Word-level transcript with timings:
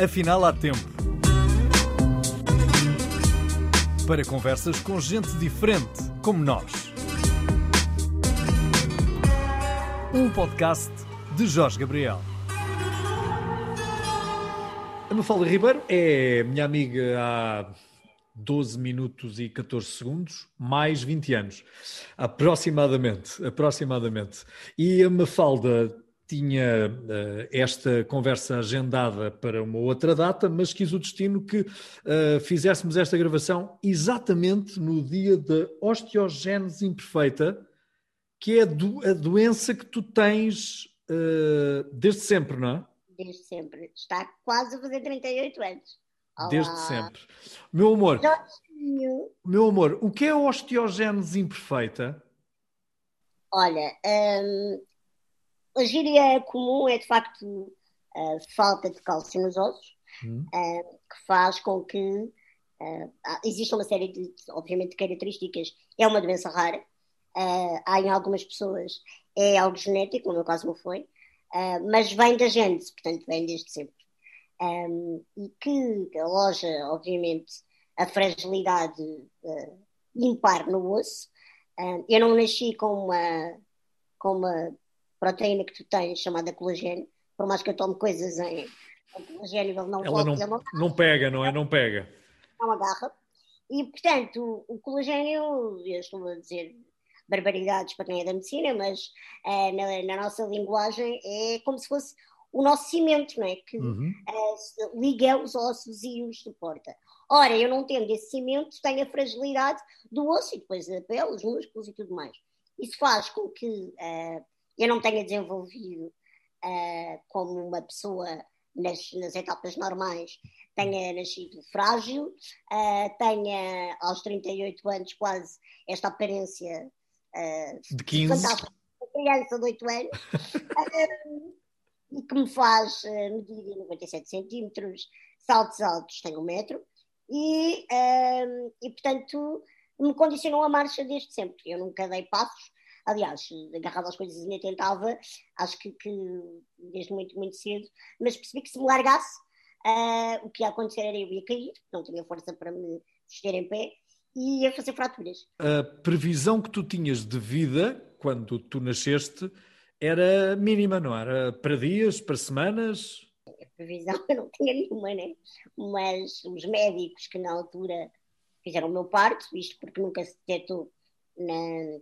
Afinal, 0.00 0.44
há 0.44 0.52
tempo. 0.52 0.78
Para 4.06 4.24
conversas 4.24 4.78
com 4.78 5.00
gente 5.00 5.28
diferente, 5.38 6.04
como 6.22 6.38
nós. 6.38 6.92
Um 10.14 10.30
podcast 10.30 10.92
de 11.36 11.48
Jorge 11.48 11.80
Gabriel. 11.80 12.20
A 15.10 15.14
Mafalda 15.14 15.44
Ribeiro 15.44 15.82
é 15.88 16.44
minha 16.44 16.64
amiga 16.64 17.16
há 17.18 17.66
12 18.36 18.78
minutos 18.78 19.40
e 19.40 19.48
14 19.48 19.84
segundos, 19.84 20.46
mais 20.56 21.02
20 21.02 21.34
anos, 21.34 21.64
aproximadamente, 22.16 23.44
aproximadamente. 23.44 24.44
E 24.78 25.02
a 25.02 25.10
Mafalda 25.10 25.92
tinha 26.28 26.88
uh, 26.88 27.48
esta 27.50 28.04
conversa 28.04 28.58
agendada 28.58 29.30
para 29.30 29.62
uma 29.62 29.78
outra 29.78 30.14
data, 30.14 30.46
mas 30.46 30.74
quis 30.74 30.92
o 30.92 30.98
destino 30.98 31.42
que 31.42 31.60
uh, 31.60 32.38
fizéssemos 32.42 32.98
esta 32.98 33.16
gravação 33.16 33.78
exatamente 33.82 34.78
no 34.78 35.02
dia 35.02 35.38
da 35.38 35.66
osteogênese 35.80 36.84
imperfeita, 36.86 37.66
que 38.38 38.58
é 38.58 38.66
do, 38.66 39.02
a 39.08 39.14
doença 39.14 39.74
que 39.74 39.86
tu 39.86 40.02
tens 40.02 40.84
uh, 41.10 41.90
desde 41.94 42.20
sempre, 42.20 42.58
não 42.58 42.68
é? 42.68 42.86
Desde 43.16 43.42
sempre. 43.44 43.90
Está 43.94 44.30
quase 44.44 44.76
a 44.76 44.80
fazer 44.80 45.00
38 45.00 45.62
anos. 45.62 45.98
Olá. 46.38 46.48
Desde 46.50 46.78
sempre. 46.80 47.22
Meu 47.72 47.94
amor, 47.94 48.20
meu 49.44 49.66
amor, 49.66 49.98
o 50.02 50.10
que 50.10 50.26
é 50.26 50.30
a 50.30 50.36
osteogênese 50.36 51.40
imperfeita? 51.40 52.22
Olha, 53.50 53.96
hum, 54.04 54.82
a 55.78 55.84
gíria 55.84 56.40
comum 56.40 56.88
é 56.88 56.98
de 56.98 57.06
facto 57.06 57.72
a 58.18 58.38
falta 58.54 58.90
de 58.90 59.00
cálcio 59.02 59.40
nos 59.40 59.56
ossos, 59.56 59.96
hum. 60.24 60.44
uh, 60.54 60.98
que 61.08 61.26
faz 61.26 61.60
com 61.60 61.84
que 61.84 61.98
uh, 62.00 63.12
exista 63.44 63.76
uma 63.76 63.84
série 63.84 64.08
de, 64.08 64.34
obviamente, 64.50 64.90
de 64.90 64.96
características. 64.96 65.74
É 65.98 66.06
uma 66.06 66.20
doença 66.20 66.50
rara. 66.50 66.78
Uh, 67.36 67.80
há 67.86 68.00
em 68.00 68.08
algumas 68.08 68.42
pessoas 68.42 69.00
é 69.36 69.56
algo 69.56 69.76
genético, 69.76 70.28
no 70.28 70.34
meu 70.34 70.44
caso 70.44 70.66
não 70.66 70.74
foi, 70.74 71.06
mas 71.88 72.12
vem 72.12 72.36
da 72.36 72.48
gente, 72.48 72.90
portanto 72.92 73.24
vem 73.24 73.46
desde 73.46 73.70
sempre. 73.70 73.94
Um, 74.60 75.24
e 75.36 75.48
que 75.60 76.18
aloja, 76.18 76.66
obviamente, 76.90 77.62
a 77.96 78.04
fragilidade 78.04 79.00
impar 80.16 80.66
no 80.66 80.92
osso. 80.92 81.28
eu 82.08 82.18
não 82.18 82.34
nasci 82.34 82.74
com 82.74 83.04
uma, 83.04 83.60
com 84.18 84.38
uma 84.38 84.76
proteína 85.18 85.64
que 85.64 85.74
tu 85.74 85.84
tens, 85.84 86.20
chamada 86.20 86.52
colagênio, 86.52 87.08
por 87.36 87.46
mais 87.46 87.62
que 87.62 87.70
eu 87.70 87.76
tome 87.76 87.94
coisas 87.96 88.38
em, 88.38 88.66
em 89.18 89.22
colagênio, 89.24 89.70
ele 89.70 89.88
não 89.88 90.04
Ela 90.04 90.24
não, 90.24 90.36
não, 90.36 90.62
não 90.74 90.92
pega, 90.92 91.30
não 91.30 91.44
é? 91.44 91.52
Não 91.52 91.66
pega. 91.66 92.08
Não 92.60 92.72
agarra. 92.72 93.12
E, 93.70 93.84
portanto, 93.84 94.64
o, 94.66 94.78
colagênio, 94.78 95.78
eu 95.86 96.00
estou 96.00 96.26
a 96.26 96.34
dizer 96.36 96.74
barbaridades 97.28 97.94
para 97.94 98.06
quem 98.06 98.22
é 98.22 98.24
da 98.24 98.32
medicina, 98.32 98.74
mas 98.74 99.10
é, 99.44 99.72
na, 99.72 100.02
na, 100.02 100.22
nossa 100.22 100.44
linguagem 100.46 101.20
é 101.22 101.58
como 101.60 101.78
se 101.78 101.86
fosse 101.86 102.14
o 102.50 102.62
nosso 102.62 102.88
cimento, 102.88 103.38
não 103.38 103.46
é? 103.46 103.56
Que 103.56 103.78
uhum. 103.78 104.10
é, 104.26 104.98
liga 104.98 105.36
os 105.36 105.54
ossos 105.54 106.02
e 106.02 106.22
os 106.22 106.40
suporta. 106.40 106.96
Ora, 107.30 107.56
eu 107.56 107.68
não 107.68 107.86
tendo 107.86 108.10
esse 108.10 108.30
cimento, 108.30 108.80
tenho 108.82 109.02
a 109.02 109.10
fragilidade 109.10 109.82
do 110.10 110.26
osso 110.28 110.56
e 110.56 110.60
depois 110.60 110.88
a 110.88 111.00
pele, 111.02 111.34
os 111.34 111.44
músculos 111.44 111.88
e 111.88 111.92
tudo 111.92 112.14
mais. 112.14 112.32
Isso 112.78 112.96
faz 112.98 113.28
com 113.28 113.50
que 113.50 113.66
uh, 113.66 114.44
eu 114.78 114.88
não 114.88 115.00
tenha 115.00 115.24
desenvolvido 115.24 116.12
uh, 116.64 117.20
como 117.28 117.66
uma 117.66 117.82
pessoa 117.82 118.26
nas, 118.74 119.12
nas, 119.14 119.34
etapas 119.34 119.76
normais, 119.76 120.38
tenha 120.76 121.12
nascido 121.12 121.60
frágil, 121.72 122.26
uh, 122.26 123.18
tenha 123.18 123.96
aos 124.00 124.22
38 124.22 124.88
anos 124.88 125.12
quase 125.14 125.58
esta 125.88 126.08
aparência 126.08 126.90
uh, 127.34 127.96
de 127.96 128.04
15 128.04 128.28
fantástica, 128.28 128.72
criança 129.12 129.58
de 129.58 129.64
8 129.64 129.90
anos, 129.90 130.10
e 132.12 132.22
que 132.22 132.34
me 132.34 132.48
faz 132.48 133.02
medir 133.04 133.76
97 133.76 134.28
centímetros, 134.28 135.08
saltos 135.38 135.80
altos 135.80 136.20
tenho 136.20 136.40
um 136.40 136.44
metro, 136.44 136.80
e, 137.28 137.84
e 138.80 138.90
portanto 138.90 139.64
me 139.98 140.14
condicionou 140.14 140.62
a 140.62 140.68
marcha 140.68 141.04
desde 141.04 141.34
sempre. 141.34 141.62
Eu 141.66 141.80
nunca 141.80 142.08
dei 142.08 142.22
passos, 142.22 142.70
aliás, 143.08 143.48
agarrado 143.74 144.08
às 144.08 144.16
coisas 144.16 144.42
ainda 144.42 144.60
tentava, 144.60 145.18
acho 145.58 145.78
que, 145.78 145.92
que, 145.92 146.10
desde 146.78 147.12
muito, 147.12 147.34
muito 147.36 147.56
cedo, 147.56 147.88
mas 148.20 148.36
percebi 148.36 148.62
que 148.62 148.68
se 148.68 148.78
me 148.78 148.84
largasse, 148.84 149.38
uh, 149.86 150.46
o 150.46 150.50
que 150.50 150.62
ia 150.62 150.68
acontecer 150.68 151.00
era 151.00 151.16
eu 151.16 151.28
ia 151.28 151.44
cair, 151.44 151.72
não 151.92 152.02
tinha 152.04 152.24
força 152.24 152.52
para 152.52 152.70
me 152.70 153.02
suster 153.26 153.54
em 153.54 153.66
pé 153.66 153.92
e 154.36 154.62
ia 154.62 154.72
fazer 154.72 154.92
fraturas. 154.92 155.46
A 155.58 155.82
previsão 155.82 156.60
que 156.60 156.70
tu 156.70 156.82
tinhas 156.82 157.24
de 157.24 157.38
vida, 157.38 157.94
quando 158.18 158.58
tu 158.58 158.78
nasceste, 158.78 159.50
era 160.00 160.54
mínima, 160.54 161.00
não 161.00 161.16
era? 161.16 161.52
Para 161.52 161.76
dias, 161.76 162.20
para 162.20 162.36
semanas? 162.36 163.26
A 163.46 163.66
previsão 163.76 164.14
eu 164.28 164.36
não 164.36 164.50
tinha 164.50 164.74
nenhuma, 164.74 165.14
né? 165.14 165.34
Mas 165.76 166.44
os 166.44 166.64
médicos 166.66 167.26
que 167.26 167.38
na 167.38 167.52
altura 167.52 168.10
fizeram 168.62 168.88
o 168.88 168.92
meu 168.92 169.06
parto, 169.06 169.46
isto 169.56 169.78
porque 169.80 170.00
nunca 170.00 170.22
se 170.22 170.36
detectou 170.46 170.92
na, 171.36 172.00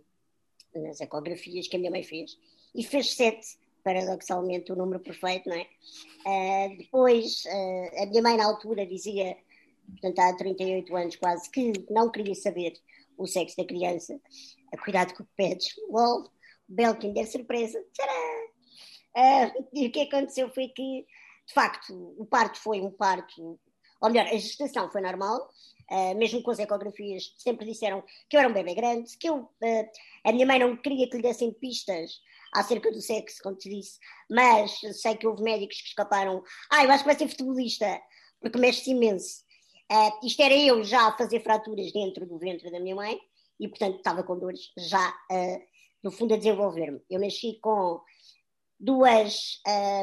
nas 0.79 1.01
ecografias 1.01 1.67
que 1.67 1.75
a 1.75 1.79
minha 1.79 1.91
mãe 1.91 2.03
fez, 2.03 2.37
e 2.73 2.83
fez 2.83 3.13
sete, 3.13 3.57
paradoxalmente, 3.83 4.71
o 4.71 4.75
número 4.75 4.99
perfeito, 4.99 5.49
não 5.49 5.55
é? 5.55 5.67
Uh, 6.25 6.77
depois, 6.77 7.43
uh, 7.45 8.03
a 8.03 8.05
minha 8.05 8.21
mãe, 8.21 8.37
na 8.37 8.45
altura, 8.45 8.85
dizia, 8.85 9.37
portanto, 9.89 10.19
há 10.19 10.35
38 10.35 10.95
anos 10.95 11.15
quase, 11.15 11.49
que 11.49 11.71
não 11.89 12.11
queria 12.11 12.35
saber 12.35 12.73
o 13.17 13.25
sexo 13.25 13.57
da 13.57 13.65
criança. 13.65 14.19
Cuidado 14.83 15.13
com 15.13 15.23
o 15.23 15.25
que 15.25 15.31
pedes. 15.35 15.73
Lol, 15.89 16.29
belo 16.67 16.97
Kinder 16.97 17.25
surpresa. 17.25 17.79
Uh, 17.79 19.67
e 19.73 19.87
o 19.87 19.91
que 19.91 20.01
aconteceu 20.01 20.49
foi 20.49 20.67
que, 20.67 21.05
de 21.47 21.53
facto, 21.53 21.93
o 22.17 22.25
parto 22.25 22.59
foi 22.59 22.81
um 22.81 22.91
parto, 22.91 23.59
ou 24.01 24.09
melhor, 24.09 24.27
a 24.27 24.37
gestação 24.37 24.91
foi 24.91 25.01
normal, 25.01 25.49
Uh, 25.89 26.13
mesmo 26.17 26.43
com 26.43 26.51
as 26.51 26.59
ecografias, 26.59 27.33
sempre 27.37 27.65
disseram 27.65 28.03
que 28.29 28.35
eu 28.35 28.41
era 28.41 28.49
um 28.49 28.53
bebê 28.53 28.75
grande, 28.75 29.17
que 29.17 29.29
eu, 29.29 29.37
uh, 29.37 29.89
a 30.25 30.33
minha 30.33 30.45
mãe 30.45 30.59
não 30.59 30.75
queria 30.75 31.09
que 31.09 31.15
lhe 31.15 31.23
dessem 31.23 31.53
pistas 31.53 32.19
acerca 32.53 32.91
do 32.91 32.99
sexo, 32.99 33.41
como 33.41 33.55
te 33.55 33.69
disse, 33.69 33.97
mas 34.29 34.81
sei 35.01 35.15
que 35.15 35.25
houve 35.25 35.41
médicos 35.41 35.81
que 35.81 35.87
escaparam. 35.87 36.43
Ah, 36.69 36.83
eu 36.83 36.91
acho 36.91 37.03
que 37.03 37.09
vai 37.09 37.17
ser 37.17 37.29
futebolista, 37.29 38.01
porque 38.41 38.57
mexe-se 38.57 38.91
imenso. 38.91 39.45
Uh, 39.89 40.25
isto 40.25 40.41
era 40.41 40.53
eu 40.53 40.83
já 40.83 41.07
a 41.07 41.17
fazer 41.17 41.41
fraturas 41.41 41.93
dentro 41.93 42.25
do 42.25 42.37
ventre 42.37 42.69
da 42.69 42.81
minha 42.81 42.95
mãe 42.95 43.17
e, 43.57 43.69
portanto, 43.69 43.95
estava 43.95 44.23
com 44.23 44.37
dores 44.37 44.71
já, 44.77 45.13
no 46.03 46.11
fundo, 46.11 46.33
a 46.33 46.37
desenvolver-me. 46.37 46.99
Eu 47.09 47.19
nasci 47.19 47.59
com 47.61 48.01
duas 48.77 49.61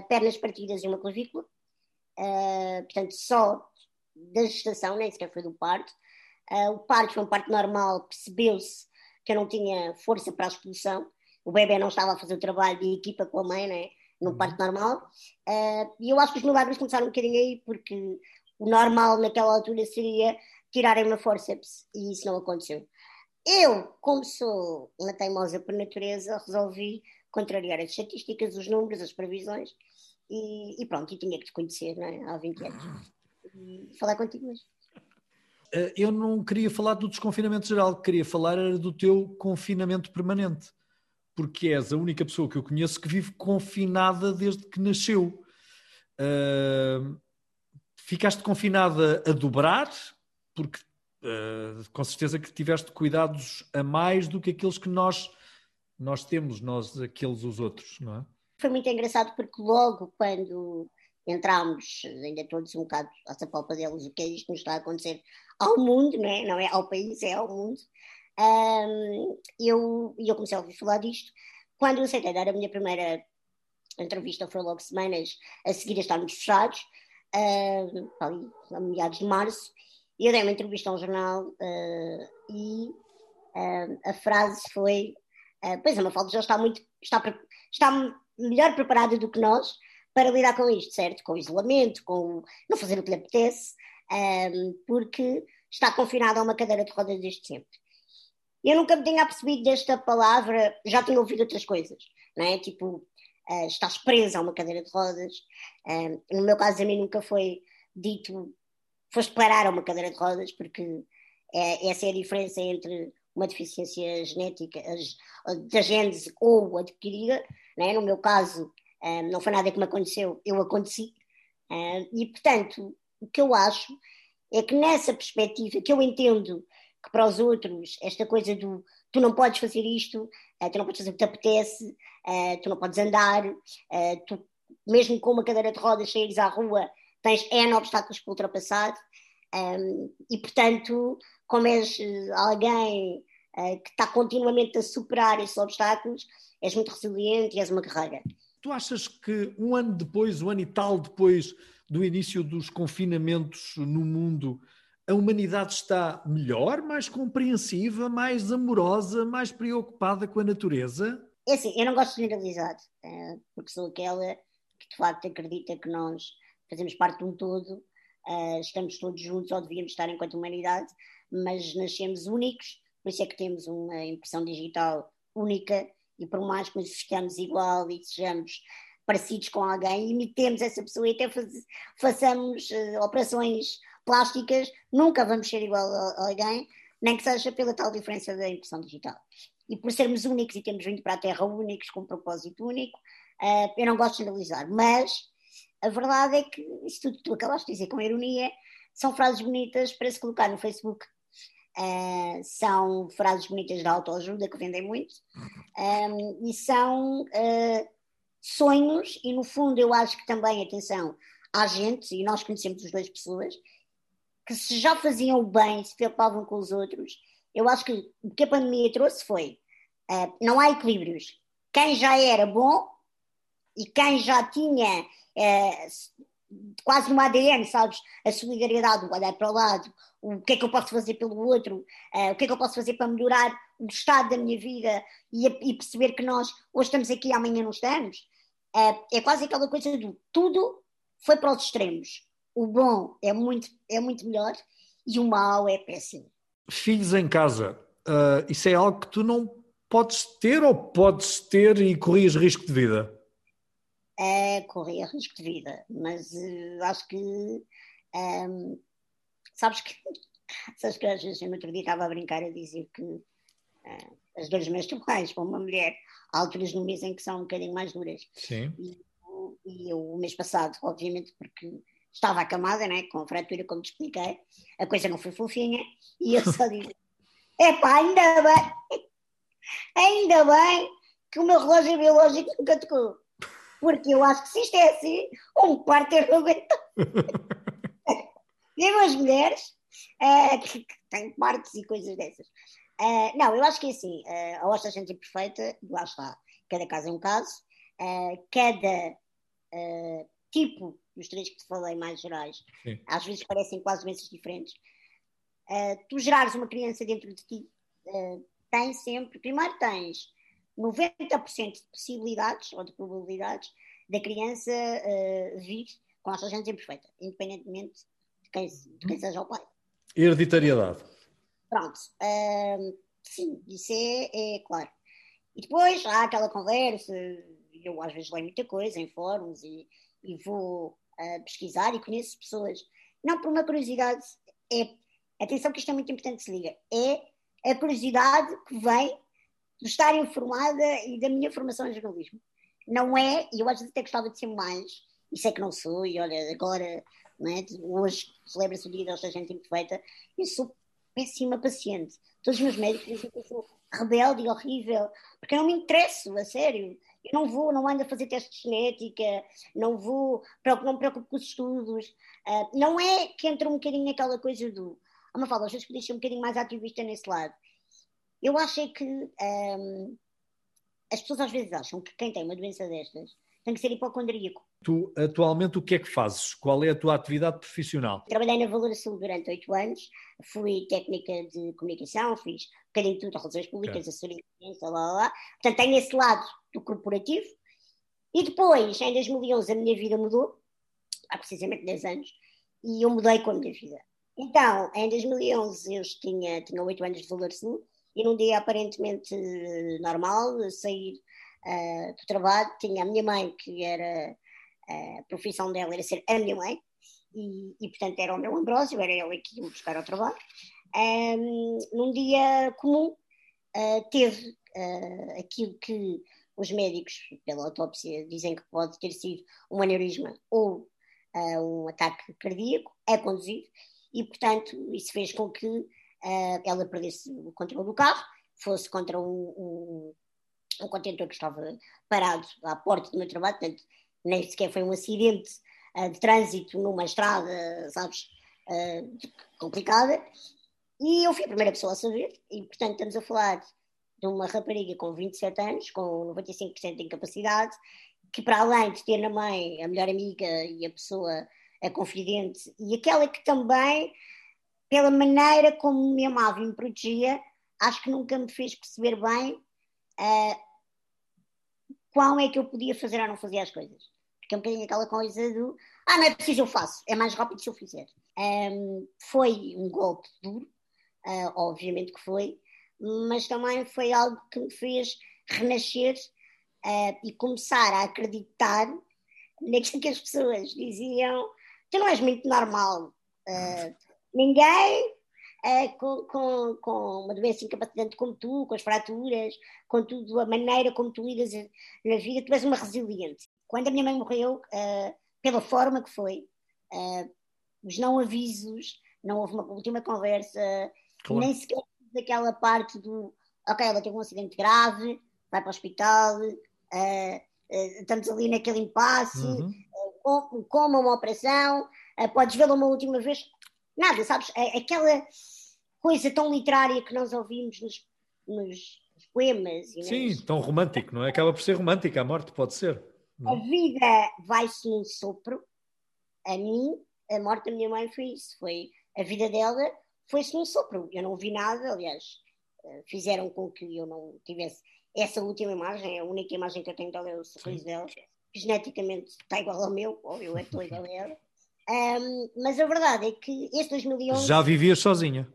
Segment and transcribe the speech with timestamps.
[0.09, 1.45] pernas partidas e uma clavícula,
[2.17, 3.65] portanto, só
[4.15, 5.93] da gestação, nem sequer foi do parto.
[6.51, 8.87] Uh, o parto foi um parto normal, percebeu-se
[9.25, 11.07] que eu não tinha força para a expulsão.
[11.45, 13.89] O bebê não estava a fazer o trabalho de equipa com a mãe, né?
[14.21, 14.37] no uhum.
[14.39, 14.99] parto normal.
[15.49, 18.19] Uh, e eu acho que os milagres começaram um bocadinho aí, porque
[18.59, 20.37] o normal naquela altura seria
[20.73, 22.87] tirarem uma forceps, e isso não aconteceu.
[23.47, 29.71] Eu, como sou uma teimosa por natureza, resolvi contrariar as estatísticas, os números, as previsões,
[30.31, 32.25] e, e pronto, e tinha que te conhecer é?
[32.25, 32.83] há 20 anos
[33.99, 34.65] falar contigo mesmo.
[35.75, 40.71] Eh, eu não queria falar do desconfinamento geral, queria falar era do teu confinamento permanente,
[41.35, 45.43] porque és a única pessoa que eu conheço que vive confinada desde que nasceu.
[46.21, 47.21] Uh,
[47.97, 49.91] ficaste confinada a dobrar,
[50.55, 50.79] porque
[51.25, 55.29] uh, com certeza que tiveste cuidados a mais do que aqueles que nós,
[55.99, 58.27] nós temos, nós, aqueles os outros, não é?
[58.61, 60.89] Foi muito engraçado porque logo quando
[61.27, 64.75] entramos ainda todos um bocado à sapalpa deles o que é isto que nos está
[64.75, 65.23] a acontecer
[65.59, 66.45] ao mundo, não é?
[66.45, 67.79] Não é ao país, é ao mundo.
[68.39, 71.31] Um, eu, eu comecei a ouvir falar disto
[71.79, 73.25] quando eu aceitei dar a minha primeira
[73.99, 76.81] entrevista, foi logo semanas a seguir a estarmos fechados.
[77.35, 79.73] uh, ali, a meados de março,
[80.19, 85.15] e eu dei uma entrevista a um jornal uh, e uh, a frase foi:
[85.65, 87.23] uh, Pois a Mafalda já está muito, está,
[87.73, 89.75] está melhor preparada do que nós
[90.15, 91.23] para lidar com isto, certo?
[91.25, 93.75] Com o isolamento, com não fazer o que lhe apetece,
[94.87, 97.79] porque está confinada a uma cadeira de rodas desde sempre.
[98.63, 101.99] Eu nunca me tinha apercebido desta palavra, já tinha ouvido outras coisas,
[102.37, 102.59] não é?
[102.59, 103.05] Tipo,
[103.51, 105.33] uh, estás presa a uma cadeira de rodas.
[106.31, 107.61] No meu caso, a mim nunca foi
[107.95, 108.55] dito,
[109.13, 111.05] foste parar a uma cadeira de rodas, porque
[111.53, 114.81] é, essa é a diferença entre uma deficiência genética,
[115.71, 117.45] da gênese ou adquirida.
[117.77, 117.93] Não é?
[117.93, 118.73] No meu caso,
[119.05, 121.13] uh, não foi nada que me aconteceu, eu aconteci.
[122.13, 123.93] e, portanto, o que eu acho
[124.53, 126.65] é que nessa perspectiva, que eu entendo
[127.05, 128.85] que para os outros esta coisa do
[129.15, 130.25] tu não podes fazer isto,
[130.61, 131.97] uh, tu não podes fazer o que te apetece,
[132.27, 134.45] uh, tu não podes andar, uh, tu,
[134.87, 136.91] mesmo com uma cadeira de rodas saíres à rua,
[137.23, 138.95] tens N obstáculos para ultrapassar,
[139.55, 141.17] um, e portanto,
[141.47, 141.97] como és
[142.35, 143.25] alguém
[143.85, 146.27] que está continuamente a superar esses obstáculos,
[146.61, 148.21] és muito resiliente e és uma guerreira.
[148.65, 151.55] Tu achas que um ano depois, um ano e tal depois
[151.87, 154.59] do início dos confinamentos no mundo,
[155.07, 161.23] a humanidade está melhor, mais compreensiva, mais amorosa, mais preocupada com a natureza?
[161.47, 162.75] É assim, eu não gosto de generalizar,
[163.05, 164.35] eh, porque sou aquela
[164.81, 166.23] que de facto acredita que nós
[166.71, 167.85] fazemos parte de um todo,
[168.27, 170.91] eh, estamos todos juntos ou devíamos estar enquanto humanidade,
[171.31, 175.87] mas nascemos únicos, por isso é que temos uma impressão digital única
[176.19, 178.63] e por mais que nos vestamos igual e sejamos
[179.07, 181.53] parecidos com alguém, imitemos essa pessoa e até faz,
[182.01, 186.67] façamos uh, operações plásticas, nunca vamos ser igual a, alguém,
[187.03, 189.17] nem que seja pela tal diferença da impressão digital.
[189.69, 192.99] E por sermos únicos e termos vindo para a Terra únicos, com um propósito único,
[193.43, 195.29] uh, eu não gosto de generalizar, mas
[195.83, 198.51] a verdade é que isso tudo que tu acabaste de dizer com ironia
[198.95, 201.05] são frases bonitas para se colocar no Facebook.
[201.77, 205.13] Uh, são frases bonitas de autoajuda que vendem muito
[205.77, 207.89] um, e são uh,
[208.41, 211.17] sonhos, e no fundo eu acho que também, atenção,
[211.53, 213.55] há gente, e nós conhecemos as duas pessoas,
[214.47, 217.19] que se já faziam bem, se preocupavam com os outros,
[217.53, 219.59] eu acho que o que a pandemia trouxe foi
[220.11, 221.41] uh, não há equilíbrios.
[221.73, 222.89] Quem já era bom
[223.77, 225.07] e quem já tinha
[226.85, 230.65] quase no ADN, sabes, a solidariedade, o olhar para o lado, o que é que
[230.65, 231.85] eu posso fazer pelo outro,
[232.15, 235.03] uh, o que é que eu posso fazer para melhorar o estado da minha vida
[235.33, 238.19] e, e perceber que nós hoje estamos aqui amanhã não estamos.
[239.13, 240.83] é quase aquela coisa do tudo
[241.25, 242.25] foi para os extremos
[242.55, 244.53] o bom é muito, é muito melhor
[245.07, 246.31] e o mau é péssimo.
[246.71, 247.79] Filhos em casa,
[248.09, 249.51] uh, isso é algo que tu não
[249.89, 253.14] podes ter ou podes ter e corrias risco de vida?
[254.19, 257.17] É, corria risco de vida, mas uh, acho que
[258.15, 258.81] um,
[259.55, 259.95] sabes que
[260.79, 264.19] sabes que às vezes eu no outro dia estava a brincar a dizer que uh,
[264.37, 265.97] as dores menstruais para uma mulher
[266.33, 268.23] há alturas no mês em que são um bocadinho mais duras.
[268.35, 268.73] Sim.
[268.79, 269.01] E,
[269.67, 271.83] e eu, o mês passado, obviamente, porque
[272.13, 274.39] estava acamada, né, com a fratura, como te expliquei,
[274.79, 275.83] a coisa não foi fofinha,
[276.21, 276.91] e eu só digo:
[277.61, 279.01] epá, ainda bem,
[279.97, 280.91] ainda bem
[281.31, 283.17] que o meu relógio biológico nunca tocou,
[283.85, 285.29] porque eu acho que se isto é assim,
[285.63, 286.75] um quarto eu não aguento.
[288.79, 289.61] Mesmo as mulheres
[290.23, 292.47] uh, que, que têm partes e coisas dessas.
[292.99, 296.35] Uh, não, eu acho que é assim, uh, a hosta gente imperfeita, lá está,
[296.71, 297.51] cada caso é um caso,
[298.51, 299.19] cada
[300.51, 302.99] tipo os três que te falei mais gerais, Sim.
[303.07, 304.73] às vezes parecem quase doenças diferentes.
[306.09, 307.69] Tu gerares uma criança dentro de ti
[308.71, 310.34] tem sempre, primeiro tens
[310.79, 313.73] 90% de possibilidades ou de probabilidades
[314.09, 315.87] da criança uh, vir
[316.23, 318.01] com esta gente imperfeita, independentemente
[318.43, 319.61] de quem, de quem seja o pai.
[320.17, 321.03] Hereditariedade.
[321.69, 321.99] Pronto.
[322.23, 324.89] Uh, sim, isso é, é, claro.
[325.57, 327.13] E depois há aquela conversa,
[327.73, 329.89] eu às vezes leio muita coisa em fóruns e,
[330.23, 332.81] e vou a pesquisar e conheço pessoas,
[333.23, 334.25] não por uma curiosidade,
[334.73, 334.95] é,
[335.41, 339.19] atenção que isto é muito importante se liga, é a curiosidade que vem
[339.81, 342.41] de estar informada e da minha formação em jornalismo.
[342.87, 345.03] Não é, e eu às vezes até gostava de ser mais,
[345.33, 347.05] e sei que não sou, e olha, agora, é,
[347.83, 350.01] hoje celebra-se o dia da gente imperfeita,
[350.39, 350.75] eu sou
[351.15, 352.19] péssima paciente.
[352.43, 355.09] Todos os meus médicos dizem que eu sou rebelde e horrível,
[355.41, 356.99] porque eu não me interesso, a sério.
[357.25, 360.43] Eu não vou, não ando a fazer testes de genética, não vou,
[360.83, 362.07] não me preocupo com os estudos.
[362.47, 364.99] Uh, não é que entra um bocadinho naquela coisa do.
[365.33, 367.55] Ah, uma fala, às vezes podia ser um bocadinho mais ativista nesse lado.
[368.45, 370.19] Eu acho é que um,
[371.11, 373.31] as pessoas às vezes acham que quem tem uma doença destas
[373.65, 374.63] tenho que ser hipocondríaco.
[374.85, 376.53] Tu, atualmente, o que é que fazes?
[376.53, 378.23] Qual é a tua atividade profissional?
[378.29, 380.11] Trabalhei na Valor Sul durante oito anos,
[380.53, 384.11] fui técnica de comunicação, fiz um bocadinho de tudo, relações públicas, okay.
[384.11, 384.45] assessoria,
[384.83, 385.33] lá, lá, lá.
[385.63, 387.47] Portanto, tenho esse lado do corporativo.
[388.35, 390.61] E depois, em 2011, a minha vida mudou,
[391.31, 392.31] há precisamente 10 anos,
[392.85, 393.99] e eu mudei com a minha vida.
[394.37, 399.35] Então, em 2011, eu tinha, tinha 8 anos de Valor Sul, e num dia aparentemente
[400.01, 401.15] normal, sair
[401.67, 404.37] uh, do trabalho, tinha a minha mãe, que era
[404.89, 406.79] a profissão dela era ser a minha mãe,
[407.35, 410.37] e, e portanto era o meu Ambrósio, era ele que ia buscar ao trabalho.
[410.95, 413.17] Um, num dia comum,
[413.77, 416.23] uh, teve uh, aquilo que
[416.57, 420.89] os médicos, pela autópsia, dizem que pode ter sido um aneurisma ou
[421.35, 423.67] uh, um ataque cardíaco, é conduzido,
[424.13, 425.67] e portanto isso fez com que
[426.65, 428.25] ela perdesse o controle do carro,
[428.57, 430.15] fosse contra um, um,
[430.83, 431.61] um contentor que estava
[432.09, 433.83] parado à porta do meu trabalho, portanto
[434.25, 435.51] nem sequer foi um acidente
[435.97, 438.29] uh, de trânsito numa estrada, sabes,
[438.69, 439.19] uh,
[439.59, 440.23] complicada.
[441.01, 443.63] E eu fui a primeira pessoa a saber, e portanto estamos a falar
[444.19, 447.77] de uma rapariga com 27 anos, com 95% de incapacidade,
[448.33, 451.47] que para além de ter na mãe a melhor amiga e a pessoa
[451.83, 454.11] a confidente, e aquela que também,
[454.89, 457.41] pela maneira como me amava e me protegia,
[457.81, 460.61] acho que nunca me fez perceber bem uh,
[462.13, 464.03] qual é que eu podia fazer ou não fazer as coisas.
[464.41, 465.77] Porque é um bocadinho aquela coisa do
[466.07, 468.07] ah, não é preciso, eu faço, é mais rápido se eu fizer.
[468.39, 470.69] Um, foi um golpe duro,
[471.27, 472.59] uh, obviamente que foi,
[473.01, 475.17] mas também foi algo que me fez
[475.49, 476.15] renascer
[476.85, 478.87] uh, e começar a acreditar
[479.63, 481.49] naquilo que as pessoas diziam:
[481.91, 483.15] tu não és muito normal.
[483.49, 485.15] Uh, ninguém
[485.65, 489.55] uh, com, com, com, uma doença incapacitante como tu, com as fraturas,
[489.89, 491.53] com tudo, a maneira como tu lidas
[492.05, 493.49] na vida, tu és uma resiliente.
[493.67, 496.47] Quando a minha mãe morreu, uh, pela forma que foi,
[496.93, 497.31] uh,
[497.83, 500.61] os não avisos, não houve uma última conversa,
[501.25, 501.41] claro.
[501.41, 503.35] nem sequer daquela parte do
[503.69, 509.43] ok, ela teve um acidente grave, vai para o hospital, uh, estamos ali naquele impasse,
[509.43, 510.65] uhum.
[510.69, 511.89] como uma operação,
[512.33, 513.51] podes vê-la uma última vez.
[513.97, 514.51] Nada, sabes?
[514.57, 515.27] É, aquela
[516.01, 518.07] coisa tão literária que nós ouvimos nos,
[518.47, 518.79] nos
[519.33, 519.93] poemas.
[519.93, 520.43] Sim, nas...
[520.43, 521.31] tão romântico, não é?
[521.31, 523.03] Acaba por ser romântica, a morte pode ser.
[523.47, 525.63] A vida vai-se num sopro.
[526.47, 526.95] A mim,
[527.31, 528.57] a morte da minha mãe foi isso.
[528.59, 529.83] Foi a vida dela
[530.29, 531.09] foi-se num sopro.
[531.13, 532.25] Eu não vi nada, aliás,
[532.85, 534.83] eh, fizeram com que eu não tivesse
[535.17, 538.61] essa última imagem, a única imagem que eu tenho dela é o sorriso dela, que
[538.61, 541.37] geneticamente está igual ao meu, ou eu é estou igual a ela.
[541.89, 544.47] Um, mas a verdade é que este 2011.
[544.47, 545.53] Já vivias sozinha?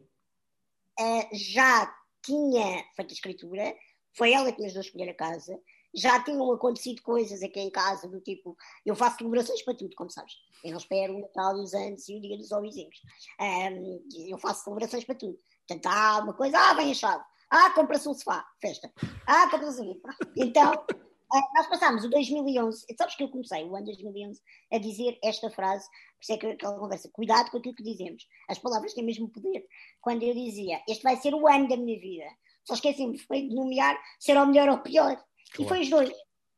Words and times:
Uh, 1.00 1.28
já 1.34 1.94
tinha 2.24 2.84
feito 2.96 3.10
a 3.10 3.14
escritura, 3.14 3.76
foi 4.16 4.34
ela 4.34 4.52
que 4.52 4.60
me 4.60 4.66
ajudou 4.66 4.82
a 4.82 4.86
escolher 4.86 5.10
a 5.10 5.14
casa 5.14 5.60
já 5.96 6.22
tinham 6.24 6.52
acontecido 6.52 7.02
coisas 7.02 7.42
aqui 7.42 7.60
em 7.60 7.70
casa, 7.70 8.08
do 8.08 8.20
tipo, 8.22 8.56
eu 8.86 8.96
faço 8.96 9.18
celebrações 9.18 9.62
para 9.64 9.76
tudo, 9.76 9.96
como 9.96 10.10
sabes. 10.10 10.34
Eu 10.64 10.72
não 10.72 10.78
espero 10.78 11.16
o 11.16 11.22
Natal 11.22 11.58
e 11.58 11.64
os 11.64 11.74
anos 11.74 12.08
e 12.08 12.16
o 12.16 12.22
dia 12.22 12.38
dos 12.38 12.50
vizinhos. 12.62 12.96
Um, 13.40 14.04
eu 14.28 14.38
faço 14.38 14.64
celebrações 14.64 15.04
para 15.04 15.16
tudo. 15.16 15.40
Portanto, 15.68 15.86
há 15.88 16.20
uma 16.20 16.34
coisa, 16.34 16.58
ah, 16.58 16.74
vem 16.74 16.92
a 16.92 16.94
chave. 16.94 17.24
Ah, 17.50 17.72
compra-se 17.72 18.08
um 18.08 18.14
sofá, 18.14 18.46
festa. 18.62 18.92
Ah, 19.26 19.50
compra-se 19.50 19.82
um 19.82 20.00
Então, 20.38 20.86
nós 21.54 21.68
passámos 21.68 22.04
o 22.04 22.10
2011, 22.10 22.86
sabes 22.98 23.16
que 23.16 23.24
eu 23.24 23.30
comecei 23.30 23.64
o 23.64 23.76
ano 23.76 23.86
2011 23.86 24.42
a 24.72 24.78
dizer 24.80 25.18
esta 25.24 25.50
frase, 25.52 25.86
por 25.88 26.24
isso 26.24 26.34
é 26.34 26.38
que 26.38 26.48
aquela 26.48 26.80
conversa, 26.80 27.10
cuidado 27.14 27.52
com 27.52 27.58
aquilo 27.58 27.76
que 27.76 27.84
dizemos. 27.84 28.28
As 28.50 28.58
palavras 28.58 28.94
têm 28.94 29.06
mesmo 29.06 29.30
poder. 29.30 29.66
Quando 30.02 30.24
eu 30.24 30.34
dizia, 30.34 30.82
este 30.88 31.04
vai 31.04 31.16
ser 31.18 31.34
o 31.36 31.48
ano 31.48 31.68
da 31.68 31.78
minha 31.78 32.00
vida, 32.00 32.26
só 32.66 32.74
esqueci-me 32.74 33.18
de 33.18 33.56
nomear 33.56 34.00
ser 34.20 34.38
o 34.38 34.46
melhor 34.46 34.70
ou 34.70 34.76
o 34.76 34.84
pior. 34.84 35.16
Claro. 35.16 35.64
E 35.64 35.68
foi 35.68 35.82
os 35.82 35.90
dois. 35.90 36.12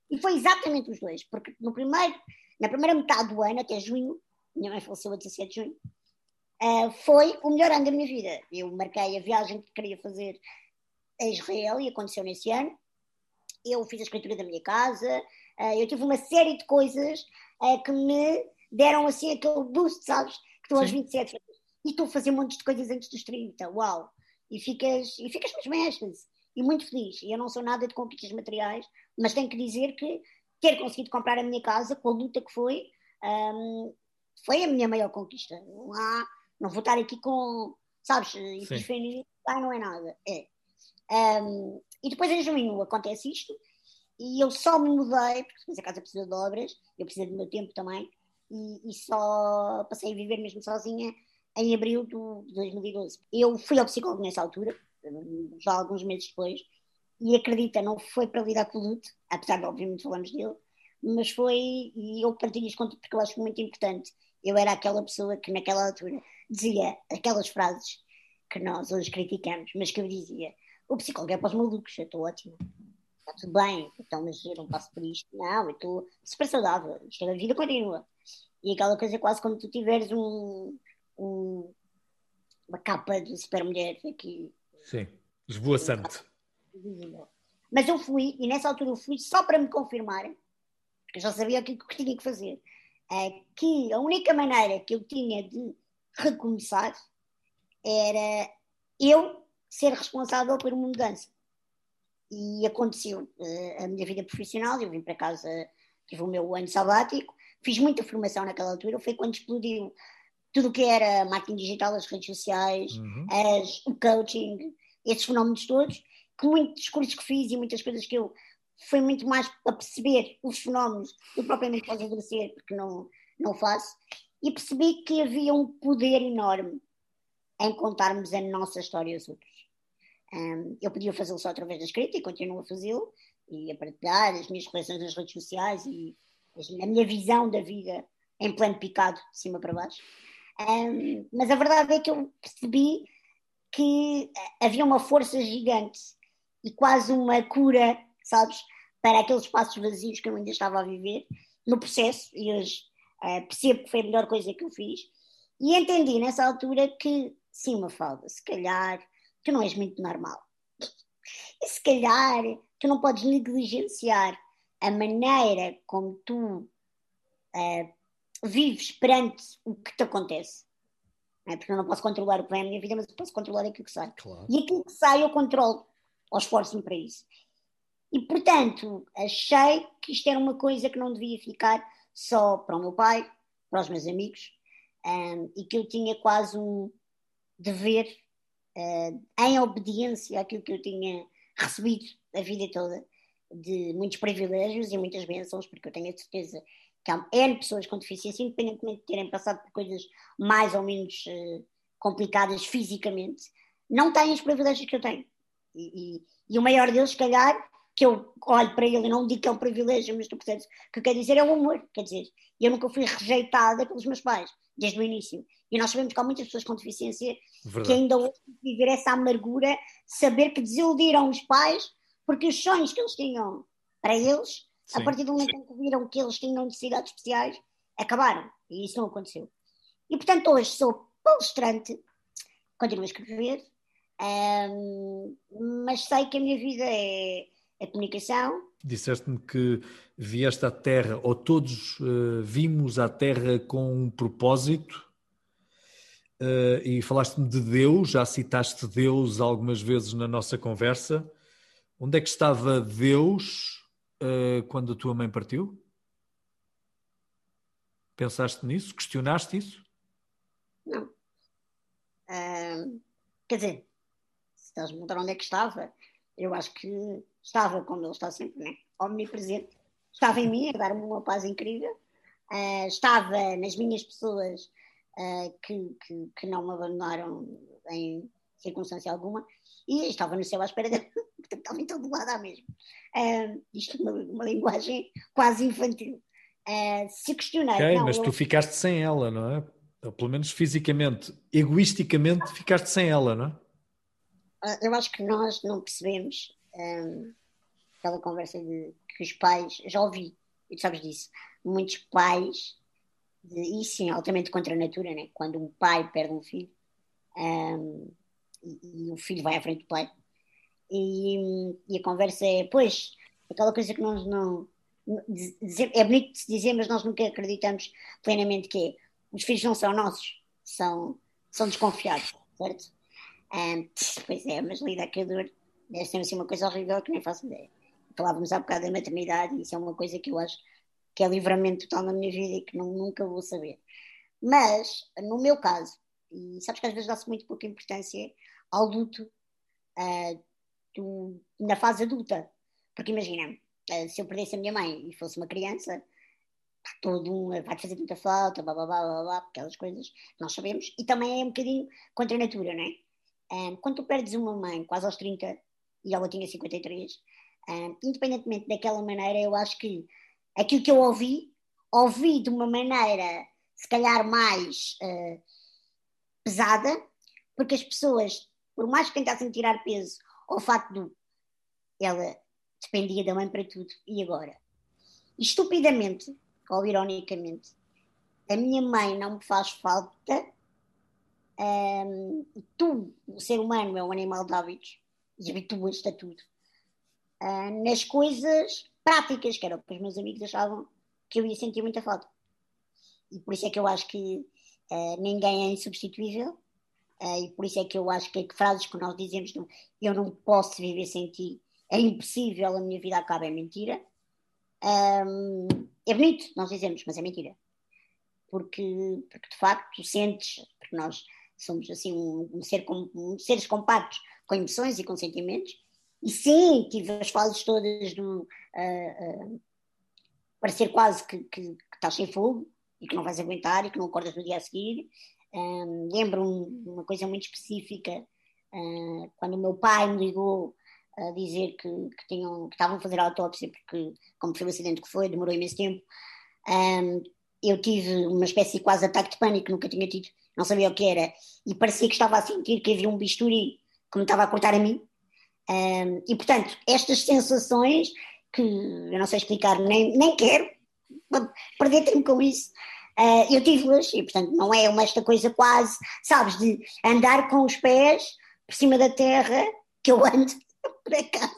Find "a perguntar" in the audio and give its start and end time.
264.89-265.17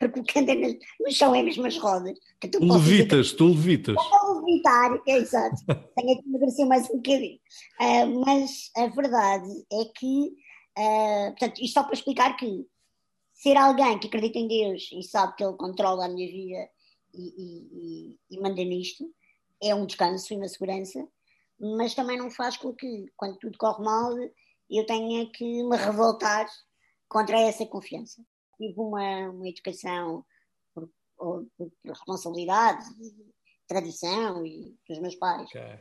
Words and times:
porque 0.00 0.20
o 0.20 0.24
que 0.24 0.38
anda 0.38 0.54
no, 0.54 1.12
chão 1.12 1.34
é 1.34 1.42
mesmo 1.42 1.66
as 1.66 1.76
rodas. 1.78 2.18
Tu 2.40 2.58
levitas, 2.60 3.32
tu 3.32 3.48
levitas. 3.48 3.94
Vou 3.94 4.40
levitar, 4.40 4.98
é 5.06 5.16
exato. 5.16 5.56
Tenho 5.96 6.22
que 6.22 6.28
emagrecer 6.28 6.66
mais 6.66 6.90
um 6.90 6.96
bocadinho. 6.96 7.38
Uh, 7.80 8.24
mas 8.24 8.70
a 8.76 8.86
verdade 8.86 9.50
é 9.72 9.84
que, 9.94 10.32
uh, 10.78 11.30
portanto, 11.30 11.62
isto 11.62 11.74
só 11.74 11.82
para 11.84 11.94
explicar 11.94 12.36
que 12.36 12.66
ser 13.36 13.56
alguém 13.56 13.98
que 13.98 14.06
acredita 14.08 14.38
em 14.38 14.48
Deus 14.48 14.88
e 14.92 15.02
sabe 15.02 15.36
que 15.36 15.44
Ele 15.44 15.56
controla 15.56 16.06
a 16.06 16.08
minha 16.08 16.26
vida 16.26 16.70
e, 17.14 17.34
e, 17.38 18.18
e, 18.30 18.40
manda 18.40 18.62
nisto 18.62 19.04
é 19.62 19.74
um 19.74 19.86
descanso 19.86 20.32
e 20.32 20.36
uma 20.36 20.48
segurança, 20.48 21.06
mas 21.58 21.94
também 21.94 22.18
não 22.18 22.30
faz 22.30 22.56
com 22.56 22.74
que, 22.74 23.06
quando 23.16 23.38
tudo 23.38 23.56
corre 23.56 23.82
mal, 23.82 24.12
eu 24.68 24.84
tenha 24.84 25.30
que 25.30 25.62
me 25.62 25.76
revoltar 25.76 26.46
contra 27.08 27.40
essa 27.40 27.64
confiança 27.64 28.22
tive 28.56 28.80
uma, 28.80 29.30
uma 29.30 29.48
educação 29.48 30.24
por, 30.74 30.90
por, 31.16 31.46
por 31.56 31.72
responsabilidade, 31.84 32.84
tradição 33.66 34.44
e 34.46 34.76
dos 34.88 34.98
meus 34.98 35.14
pais, 35.16 35.48
okay. 35.48 35.78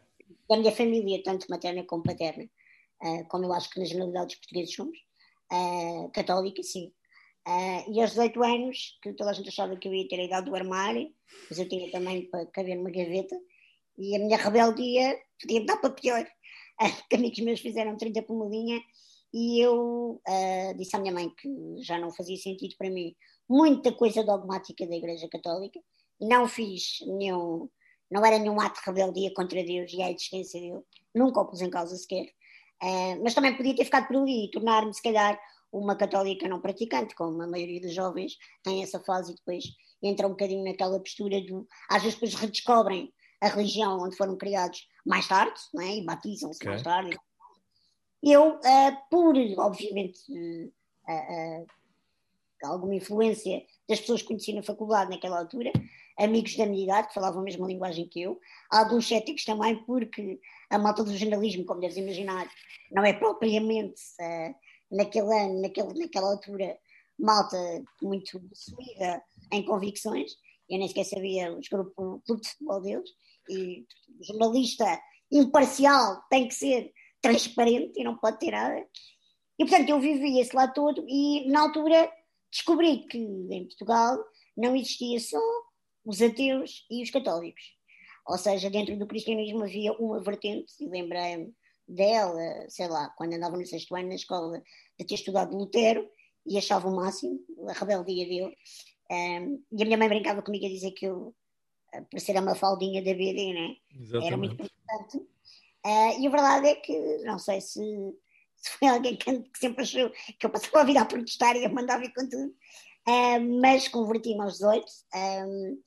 da 0.49 0.57
minha 0.57 0.71
família, 0.71 1.23
tanto 1.23 1.47
materna 1.49 1.83
como 1.85 2.03
paterna, 2.03 2.43
uh, 3.03 3.27
como 3.27 3.45
eu 3.45 3.53
acho 3.53 3.69
que 3.69 3.79
na 3.79 3.85
generalidade 3.85 4.27
dos 4.27 4.35
portugueses 4.35 4.75
somos, 4.75 4.97
uh, 5.51 6.09
católica, 6.11 6.61
sim. 6.63 6.93
Uh, 7.47 7.93
e 7.93 8.01
aos 8.01 8.11
18 8.11 8.43
anos, 8.43 8.97
que 9.03 9.13
toda 9.13 9.29
a 9.29 9.33
gente 9.33 9.49
achava 9.49 9.75
que 9.75 9.87
eu 9.87 9.93
ia 9.93 10.07
ter 10.07 10.19
a 10.19 10.23
idade 10.23 10.49
do 10.49 10.55
armário, 10.55 11.13
mas 11.49 11.59
eu 11.59 11.69
tinha 11.69 11.91
também 11.91 12.27
para 12.29 12.45
caber 12.47 12.75
numa 12.75 12.89
gaveta, 12.89 13.35
e 13.97 14.15
a 14.15 14.19
minha 14.19 14.37
rebeldia 14.37 15.15
podia 15.39 15.65
dar 15.65 15.77
para 15.77 15.91
pior. 15.91 16.25
Uh, 16.81 16.85
que 17.09 17.15
amigos 17.15 17.39
meus 17.39 17.59
fizeram 17.59 17.95
30 17.97 18.23
por 18.23 18.35
uma 18.35 18.49
linha 18.49 18.81
e 19.33 19.59
eu 19.59 20.21
uh, 20.25 20.77
disse 20.77 20.95
à 20.95 20.99
minha 20.99 21.13
mãe 21.13 21.29
que 21.29 21.49
já 21.83 21.99
não 21.99 22.09
fazia 22.09 22.37
sentido 22.37 22.73
para 22.77 22.89
mim 22.89 23.13
muita 23.49 23.91
coisa 23.91 24.23
dogmática 24.23 24.87
da 24.87 24.95
Igreja 24.95 25.27
Católica, 25.29 25.79
não 26.19 26.47
fiz 26.47 26.99
nenhum, 27.05 27.69
não 28.09 28.25
era 28.25 28.39
nenhum 28.39 28.59
ato 28.61 28.79
de 28.79 28.85
rebeldia 28.85 29.33
contra 29.33 29.61
Deus 29.63 29.91
e 29.93 30.01
a 30.01 30.09
existência 30.09 30.59
dele, 30.59 30.81
nunca 31.13 31.41
o 31.41 31.45
pus 31.45 31.61
em 31.61 31.69
causa 31.69 31.95
sequer, 31.97 32.25
uh, 32.81 33.21
mas 33.21 33.33
também 33.33 33.55
podia 33.55 33.75
ter 33.75 33.83
ficado 33.83 34.07
por 34.07 34.15
ali 34.15 34.45
e 34.45 34.51
tornar-me, 34.51 34.93
se 34.93 35.01
calhar, 35.01 35.39
uma 35.79 35.95
católica 35.95 36.47
não 36.47 36.61
praticante, 36.61 37.15
como 37.15 37.41
a 37.41 37.47
maioria 37.47 37.81
dos 37.81 37.93
jovens 37.93 38.37
tem 38.63 38.81
essa 38.81 38.99
fase 38.99 39.31
e 39.31 39.35
depois 39.35 39.63
entra 40.01 40.27
um 40.27 40.31
bocadinho 40.31 40.63
naquela 40.63 40.99
postura 40.99 41.41
do. 41.41 41.67
Às 41.89 42.03
vezes 42.03 42.19
depois 42.19 42.33
redescobrem 42.35 43.13
a 43.41 43.47
religião 43.47 43.99
onde 43.99 44.15
foram 44.15 44.37
criados 44.37 44.87
mais 45.05 45.27
tarde, 45.27 45.59
não 45.73 45.83
é? 45.83 45.97
e 45.97 46.05
batizam-se 46.05 46.57
okay. 46.57 46.69
mais 46.69 46.81
tarde, 46.81 47.17
eu, 48.23 48.55
uh, 48.55 48.97
por, 49.09 49.35
obviamente, 49.57 50.19
uh, 50.29 51.61
uh, 51.61 51.67
alguma 52.63 52.95
influência 52.95 53.61
das 53.87 53.99
pessoas 53.99 54.21
que 54.21 54.29
conheci 54.29 54.53
na 54.53 54.63
faculdade 54.63 55.11
naquela 55.11 55.39
altura, 55.39 55.71
amigos 56.17 56.55
da 56.55 56.65
minha 56.65 56.83
idade 56.83 57.09
que 57.09 57.13
falavam 57.13 57.41
a 57.41 57.43
mesma 57.43 57.67
linguagem 57.67 58.07
que 58.07 58.21
eu, 58.21 58.39
alguns 58.71 59.07
céticos 59.07 59.43
também, 59.43 59.75
porque 59.85 60.39
a 60.69 60.79
malta 60.79 61.03
do 61.03 61.15
jornalismo, 61.15 61.65
como 61.65 61.81
deves 61.81 61.97
imaginar, 61.97 62.49
não 62.91 63.03
é 63.03 63.13
propriamente 63.13 63.99
naquele 64.95 65.33
ano, 65.33 65.61
naquele, 65.61 65.99
naquela 65.99 66.31
altura, 66.31 66.77
malta 67.17 67.57
muito 68.01 68.41
sumida 68.53 69.23
em 69.51 69.63
convicções, 69.63 70.33
eu 70.69 70.79
nem 70.79 70.87
sequer 70.87 71.05
sabia 71.05 71.55
os 71.55 71.67
grupos, 71.67 71.93
o 71.97 72.19
clube 72.25 72.41
de 72.41 72.49
futebol 72.49 72.81
deles, 72.81 73.09
e 73.49 73.85
jornalista 74.21 74.85
imparcial 75.31 76.21
tem 76.29 76.47
que 76.47 76.53
ser 76.53 76.91
transparente 77.21 77.99
e 77.99 78.03
não 78.03 78.17
pode 78.17 78.39
ter 78.39 78.51
nada. 78.51 78.85
E 79.57 79.65
portanto 79.65 79.89
eu 79.89 79.99
vivi 79.99 80.39
esse 80.39 80.55
lá 80.55 80.67
todo 80.67 81.05
e 81.07 81.47
na 81.49 81.61
altura 81.61 82.11
descobri 82.51 83.05
que 83.07 83.17
em 83.17 83.65
Portugal 83.67 84.17
não 84.57 84.75
existia 84.75 85.19
só 85.19 85.39
os 86.05 86.21
ateus 86.21 86.85
e 86.89 87.03
os 87.03 87.09
católicos. 87.09 87.63
Ou 88.27 88.37
seja, 88.37 88.69
dentro 88.69 88.97
do 88.97 89.07
cristianismo 89.07 89.63
havia 89.63 89.93
uma 89.93 90.21
vertente, 90.21 90.73
e 90.79 90.87
lembrei-me 90.87 91.53
dela, 91.87 92.65
sei 92.69 92.87
lá, 92.87 93.09
quando 93.17 93.33
andava 93.33 93.57
no 93.57 93.65
sexto 93.65 93.95
ano 93.95 94.09
na 94.09 94.15
escola, 94.15 94.61
de 94.97 95.05
ter 95.05 95.15
estudado 95.15 95.55
Lutero 95.55 96.09
e 96.45 96.57
achava 96.57 96.87
o 96.87 96.95
máximo 96.95 97.39
a 97.67 97.73
rebeldia 97.73 98.25
dele. 98.25 98.57
Um, 99.11 99.63
e 99.71 99.83
a 99.83 99.85
minha 99.85 99.97
mãe 99.97 100.09
brincava 100.09 100.41
comigo 100.41 100.65
a 100.65 100.69
dizer 100.69 100.91
que 100.91 101.05
eu, 101.05 101.33
por 102.09 102.19
ser 102.19 102.37
a 102.37 102.41
mafaldinha 102.41 103.03
da 103.03 103.13
BD, 103.13 103.53
né? 103.53 103.75
era 104.25 104.37
muito 104.37 104.53
importante. 104.53 105.17
Uh, 105.85 106.19
e 106.19 106.27
a 106.27 106.29
verdade 106.29 106.67
é 106.67 106.75
que, 106.75 107.17
não 107.19 107.37
sei 107.37 107.61
se, 107.61 107.79
se 108.55 108.71
foi 108.71 108.87
alguém 108.87 109.15
que, 109.15 109.39
que, 109.39 109.59
sempre 109.59 109.83
achou 109.83 110.09
que 110.09 110.45
eu 110.45 110.49
passava 110.49 110.81
a 110.81 110.83
vida 110.83 111.01
a 111.01 111.05
protestar 111.05 111.55
e 111.55 111.65
a 111.65 111.69
mandar 111.69 111.99
vir 111.99 112.13
com 112.13 112.27
tudo, 112.27 112.47
uh, 113.07 113.61
mas 113.61 113.87
converti-me 113.87 114.41
aos 114.41 114.53
18, 114.53 114.85
um, 115.15 115.81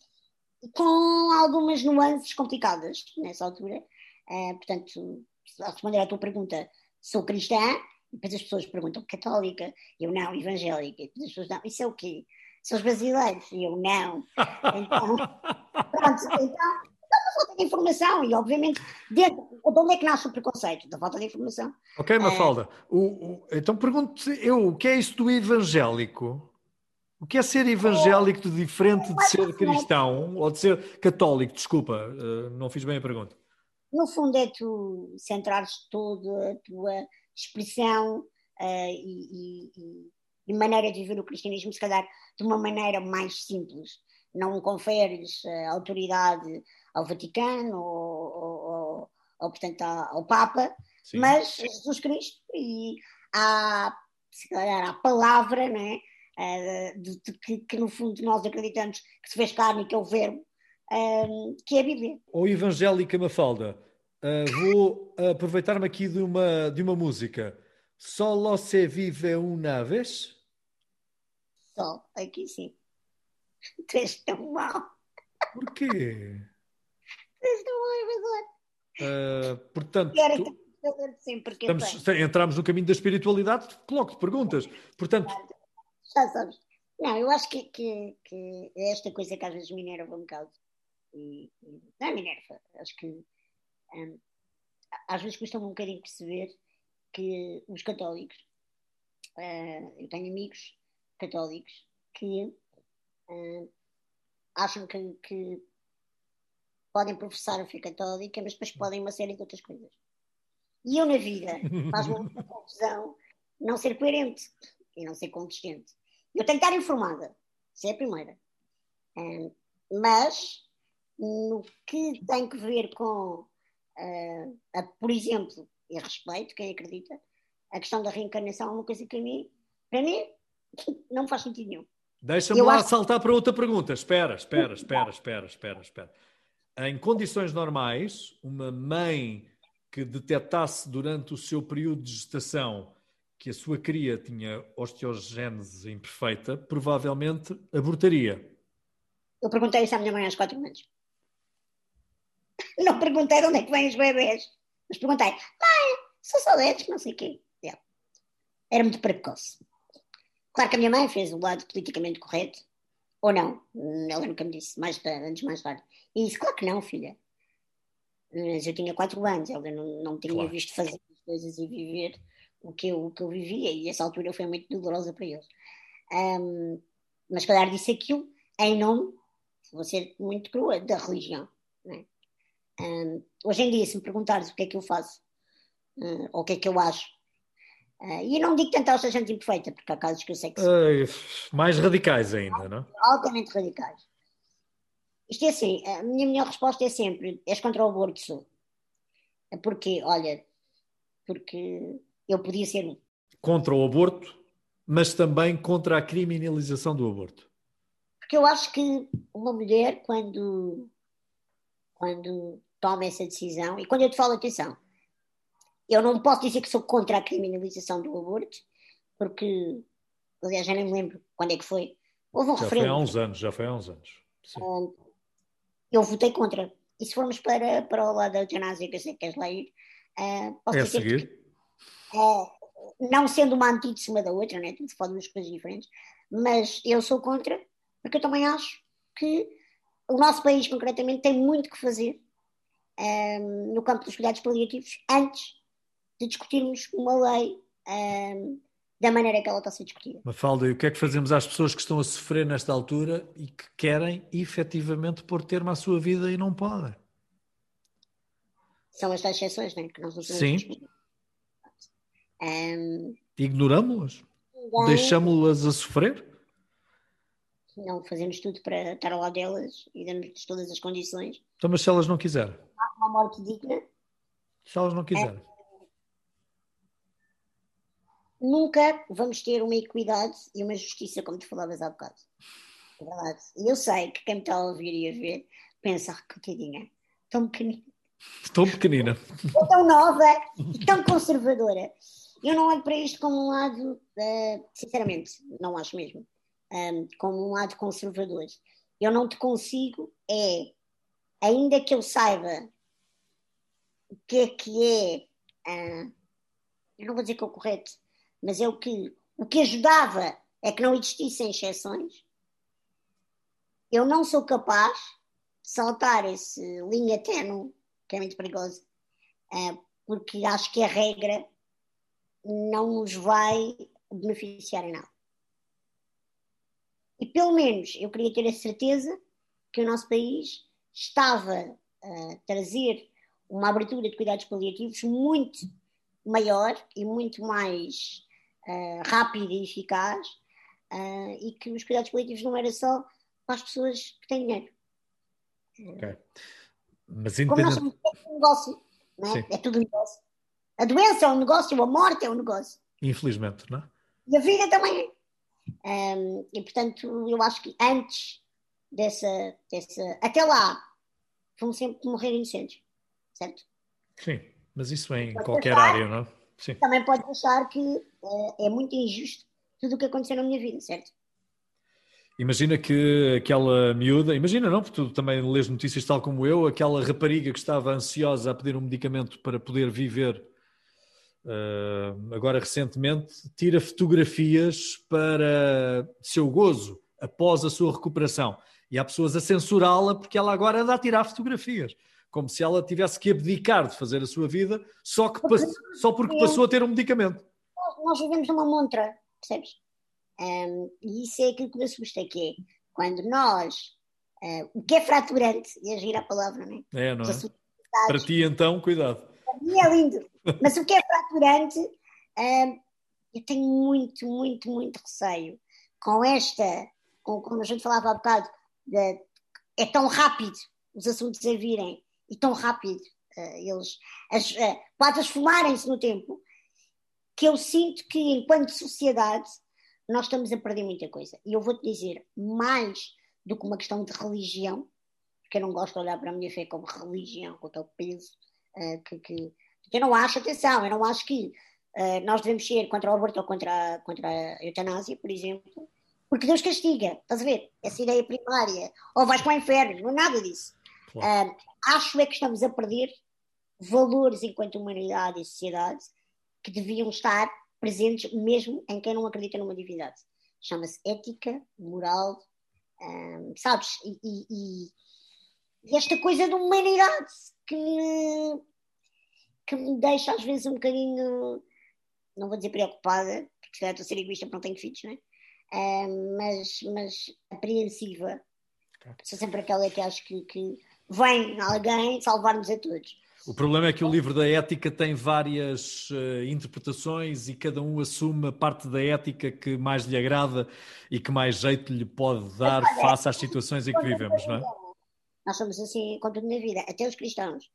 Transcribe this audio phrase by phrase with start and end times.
[0.73, 3.83] com algumas nuances complicadas nessa altura.
[4.31, 5.25] Uh, portanto,
[5.63, 6.69] a responder à tua pergunta,
[7.01, 7.61] sou cristã,
[8.13, 11.83] e depois as pessoas perguntam católica, eu não, evangélica, e depois as pessoas não, isso
[11.83, 12.25] é o quê?
[12.63, 14.25] São os brasileiros, e eu não.
[14.75, 15.17] Então,
[15.91, 16.99] pronto, então
[17.39, 18.81] falta de informação e, obviamente,
[19.11, 20.89] dentro, de onde é que nasce o preconceito?
[20.89, 21.73] Da falta de informação.
[21.99, 22.63] Ok, Mafalda.
[22.63, 22.67] É...
[22.91, 26.51] O, o, então pergunto eu, o que é isso do evangélico?
[27.21, 31.53] O que é ser evangélico de diferente de ser cristão ou de ser católico?
[31.53, 33.37] Desculpa, eh, não fiz bem a pergunta.
[33.93, 40.11] No fundo é tu centrares toda a tua expressão uh, e, e,
[40.49, 43.99] e, maneira de viver o cristianismo, se calhar de uma maneira mais simples.
[44.35, 46.63] Não conferes uh, autoridade
[46.95, 51.19] ao Vaticano ou, ou, ou portanto, ao Papa, Sim.
[51.19, 52.97] mas Jesus Cristo e
[53.35, 53.97] à,
[54.31, 55.99] se calhar, à palavra, não é?
[56.39, 59.99] Uh, de, de, que, que, no fundo nós acreditamos que se fez carne, que é
[59.99, 60.47] o verbo,
[61.67, 62.19] que é a Bíblia.
[62.33, 63.79] Ou evangélica Mafalda,
[64.23, 67.59] uh, vou aproveitar-me aqui de uma, de uma música.
[67.97, 70.37] Solo se vive uma vez?
[71.75, 72.75] Só, aqui sim.
[73.89, 74.83] Tu és tão mau.
[75.53, 76.41] Porquê?
[79.01, 80.59] Uh, portanto, tu,
[81.21, 84.67] sempre que estamos, entramos no caminho da espiritualidade, coloco-te perguntas.
[84.97, 85.33] Portanto,
[86.15, 86.59] já sabes.
[86.99, 90.21] Não, eu acho que, que, que é esta coisa que às vezes me enerva um
[90.21, 90.51] bocado.
[91.15, 93.25] E, e, não é me enerva, acho que
[93.95, 94.19] um,
[95.07, 96.55] às vezes custa-me um bocadinho perceber
[97.13, 98.37] que os católicos,
[99.37, 100.77] uh, eu tenho amigos
[101.19, 102.55] católicos que
[103.29, 103.73] uh,
[104.55, 105.63] acham que, que,
[106.93, 109.93] podem professar a fé católica, mas depois podem uma série de outras coisas.
[110.85, 111.53] E eu, na vida,
[111.91, 113.17] faz-me uma confusão
[113.61, 114.51] não ser coerente
[114.97, 115.93] e não ser consistente.
[116.35, 117.37] Eu tenho que estar informada,
[117.75, 118.39] isso é a primeira.
[119.17, 119.55] Um,
[120.01, 120.68] mas,
[121.19, 123.45] no que tem que ver com,
[123.99, 127.19] uh, a, por exemplo, e respeito quem acredita,
[127.73, 129.49] a questão da reencarnação é uma coisa que a mim,
[129.91, 130.23] para mim,
[131.11, 131.87] não faz sentido nenhum.
[132.21, 132.89] Deixa-me lá acho...
[132.89, 133.93] saltar para outra pergunta.
[133.93, 136.13] Espera, espera, espera, espera, espera, espera.
[136.79, 139.47] Em condições normais, uma mãe
[139.91, 142.93] que detectasse durante o seu período de gestação
[143.39, 148.51] que a sua cria tinha osteogênese imperfeita, provavelmente abortaria.
[149.41, 150.89] Eu perguntei isso à minha mãe aos quatro anos.
[152.79, 154.45] Não perguntei de onde é que vêm os bebês,
[154.89, 157.41] mas perguntei, mãe, sou saudades, não sei o quê.
[158.71, 159.59] Era muito precoce.
[160.53, 162.59] Claro que a minha mãe fez o lado politicamente correto,
[163.21, 163.63] ou não,
[164.11, 165.83] ela nunca me disse, mais antes mais tarde.
[166.15, 167.17] E disse, claro que não, filha.
[168.33, 170.51] Mas eu tinha quatro anos, ela não, não tinha claro.
[170.51, 172.21] visto fazer as coisas e viver
[172.61, 175.47] o que, eu, o que eu vivia, e essa altura foi muito dolorosa para eles.
[176.13, 176.83] Um,
[177.31, 179.15] mas, calhar, disse aquilo em nome,
[179.73, 181.49] vou ser muito crua, da religião.
[181.87, 182.05] É?
[182.81, 185.21] Um, hoje em dia, se me perguntares o que é que eu faço,
[185.99, 187.07] uh, ou o que é que eu acho,
[188.01, 190.61] Uh, e não digo tentar ser gente imperfeita, porque há casos que eu sei que
[190.61, 190.73] são.
[191.53, 192.87] mais radicais ainda, não?
[192.97, 194.07] Altamente radicais.
[195.29, 198.47] Isto é assim, a minha melhor resposta é sempre: és contra o aborto, sou.
[199.63, 200.45] Porque, olha,
[201.27, 202.97] porque eu podia ser um.
[203.41, 204.33] Contra o aborto,
[204.87, 207.51] mas também contra a criminalização do aborto.
[208.21, 210.89] Porque eu acho que uma mulher, quando,
[211.95, 214.77] quando toma essa decisão, e quando eu te falo atenção,
[215.89, 218.57] eu não posso dizer que sou contra a criminalização do aborto,
[219.19, 219.83] porque,
[220.45, 221.97] aliás, já nem me lembro quando é que foi.
[222.33, 222.87] Houve um já referendo.
[222.87, 224.09] foi há uns anos, já foi há uns anos.
[224.59, 224.95] Um,
[225.91, 226.73] eu votei contra.
[227.01, 229.51] E se formos para, para o lado da eutanásia, que eu sei que queres lá
[229.51, 229.73] ir,
[230.19, 231.29] uh, posso é dizer seguir?
[232.11, 232.47] Que, uh,
[233.11, 234.75] não sendo uma antítese uma da outra, né?
[234.75, 235.89] tudo pode duas coisas diferentes,
[236.31, 237.59] mas eu sou contra,
[238.03, 238.81] porque eu também acho
[239.17, 239.49] que
[240.09, 242.21] o nosso país, concretamente, tem muito que fazer
[242.99, 245.55] um, no campo dos cuidados paliativos antes
[246.21, 247.57] de discutirmos uma lei
[247.87, 248.61] um,
[249.01, 250.21] da maneira que ela está a ser discutida.
[250.25, 253.29] Mafalda, e o que é que fazemos às pessoas que estão a sofrer nesta altura
[253.37, 256.95] e que querem efetivamente pôr termo à sua vida e não podem?
[258.91, 259.89] São estas exceções, não é?
[259.89, 260.57] Que nós não Sim.
[262.43, 264.25] Um, Ignoramos-las?
[264.87, 266.27] Deixamos-las a sofrer?
[267.77, 271.41] Não, fazemos tudo para estar ao lado delas e damos todas as condições.
[271.57, 272.55] Então, mas se elas não quiserem?
[272.99, 273.81] Uma morte digna.
[274.67, 275.39] Se elas não quiserem?
[275.39, 275.49] É
[278.41, 282.15] nunca vamos ter uma equidade e uma justiça, como tu falavas há bocado.
[283.01, 283.41] É verdade.
[283.57, 285.49] E eu sei que quem me está a ouvir e a ver
[285.81, 286.89] pensa, ah, coitadinha,
[287.31, 287.83] tão pequenina.
[288.53, 289.17] Tão pequenina.
[289.69, 290.25] tão nova
[290.75, 291.93] e tão conservadora.
[292.43, 296.27] Eu não olho para isto como um lado, uh, sinceramente, não acho mesmo,
[296.73, 298.47] um, como um lado conservador.
[299.01, 300.73] Eu não te consigo, é,
[301.41, 302.69] ainda que eu saiba
[304.29, 306.15] que é que é, uh,
[306.99, 307.91] eu não vou dizer que é o correto,
[308.43, 312.25] mas é o que, o que ajudava é que não existissem exceções.
[313.91, 314.99] Eu não sou capaz
[315.63, 317.75] de saltar essa linha tenue,
[318.07, 318.85] que é muito perigosa,
[319.53, 321.49] eh, porque acho que a regra
[322.45, 323.77] não nos vai
[324.13, 325.09] beneficiar em nada.
[327.19, 329.19] E pelo menos eu queria ter a certeza
[329.73, 333.11] que o nosso país estava a trazer
[333.49, 335.59] uma abertura de cuidados paliativos muito
[336.25, 338.27] maior e muito mais
[338.67, 340.27] uh, rápida e eficaz
[340.93, 343.05] uh, e que os cuidados paliativos não era só
[343.47, 344.73] para as pessoas que têm dinheiro.
[345.81, 346.17] Ok.
[347.09, 347.47] Mas independente...
[347.49, 348.83] Como nós somos é um negócio,
[349.17, 349.47] não é?
[349.51, 350.21] é tudo um negócio.
[350.77, 352.81] A doença é um negócio, a morte é um negócio.
[353.01, 353.91] Infelizmente, não é?
[354.29, 355.19] E a vida também é.
[356.17, 358.43] Um, e portanto, eu acho que antes
[358.91, 360.19] dessa, dessa.
[360.23, 360.83] Até lá,
[361.61, 362.81] vão sempre morrer inocentes,
[363.39, 363.63] certo?
[364.17, 364.41] Sim,
[364.75, 366.27] mas isso é em qualquer área, não é?
[366.59, 366.75] Sim.
[366.75, 369.45] também pode achar que é, é muito injusto
[369.81, 371.13] tudo o que aconteceu na minha vida, certo?
[372.37, 377.05] Imagina que aquela miúda, imagina não, porque tu também lês notícias tal como eu, aquela
[377.05, 380.45] rapariga que estava ansiosa a pedir um medicamento para poder viver
[381.45, 388.57] uh, agora recentemente, tira fotografias para seu gozo após a sua recuperação.
[388.91, 391.95] E há pessoas a censurá-la porque ela agora anda a tirar fotografias,
[392.31, 395.41] como se ela tivesse que abdicar de fazer a sua vida só, que,
[395.95, 397.45] só porque passou a ter um medicamento.
[398.05, 399.71] Nós vivemos numa montra, percebes?
[400.41, 402.53] Um, e isso é aquilo que me assusta, que é
[402.93, 403.75] quando nós,
[404.43, 407.09] uh, o que é fraturante, e agir a palavra, não é?
[407.09, 408.07] É, não é?
[408.07, 409.21] Para ti então, cuidado.
[409.45, 410.31] Para mim é lindo,
[410.63, 411.79] mas o que é fraturante,
[412.39, 412.81] um,
[413.35, 415.59] eu tenho muito, muito, muito receio
[416.01, 416.89] com esta,
[417.23, 418.49] com, como a gente falava há bocado,
[418.87, 419.21] de,
[419.77, 420.57] é tão rápido
[420.95, 423.01] os assuntos a virem e tão rápido
[423.37, 423.99] uh, eles
[424.31, 426.41] as, uh, quase esfumarem-se no tempo
[427.37, 429.49] que eu sinto que enquanto sociedade
[430.09, 431.39] nós estamos a perder muita coisa.
[431.45, 432.99] E eu vou-te dizer, mais
[433.45, 434.89] do que uma questão de religião,
[435.43, 438.33] porque eu não gosto de olhar para a minha fé como religião, com aquele peso,
[438.77, 439.53] uh, que, que,
[439.93, 441.53] eu não acho, atenção, eu não acho que
[441.97, 445.89] uh, nós devemos ser contra o aborto ou contra a, contra a eutanásia, por exemplo,
[446.29, 447.71] porque Deus castiga, estás a ver?
[447.83, 450.75] Essa ideia primária, ou vais para o inferno, não é nada disso.
[451.13, 451.57] Claro.
[451.87, 453.09] Acho é que estamos a perder
[453.81, 456.05] valores enquanto humanidade e sociedade
[456.63, 457.49] que deviam estar
[457.81, 460.17] presentes mesmo em quem não acredita numa divindade.
[460.61, 462.39] Chama-se ética, moral,
[463.01, 463.89] hum, sabes?
[464.05, 464.91] E, e,
[465.85, 467.33] e, esta coisa de humanidade
[467.67, 468.61] que me,
[469.67, 471.63] que me deixa às vezes um bocadinho,
[472.37, 475.01] não vou dizer preocupada, porque se calhar estou a ser egoísta porque não tenho filhos,
[475.05, 475.19] não é?
[476.37, 477.15] Mas, mas
[477.51, 478.41] apreensiva.
[479.23, 480.77] Sou sempre aquela que acho que, que
[481.09, 483.17] vem alguém salvar-nos a todos.
[483.47, 487.99] O problema é que o livro da ética tem várias uh, interpretações e cada um
[487.99, 490.69] assume a parte da ética que mais lhe agrada
[491.11, 494.63] e que mais jeito lhe pode dar face às situações em que vivemos, não é?
[495.47, 497.71] Nós somos assim com tudo na vida, até os cristãos.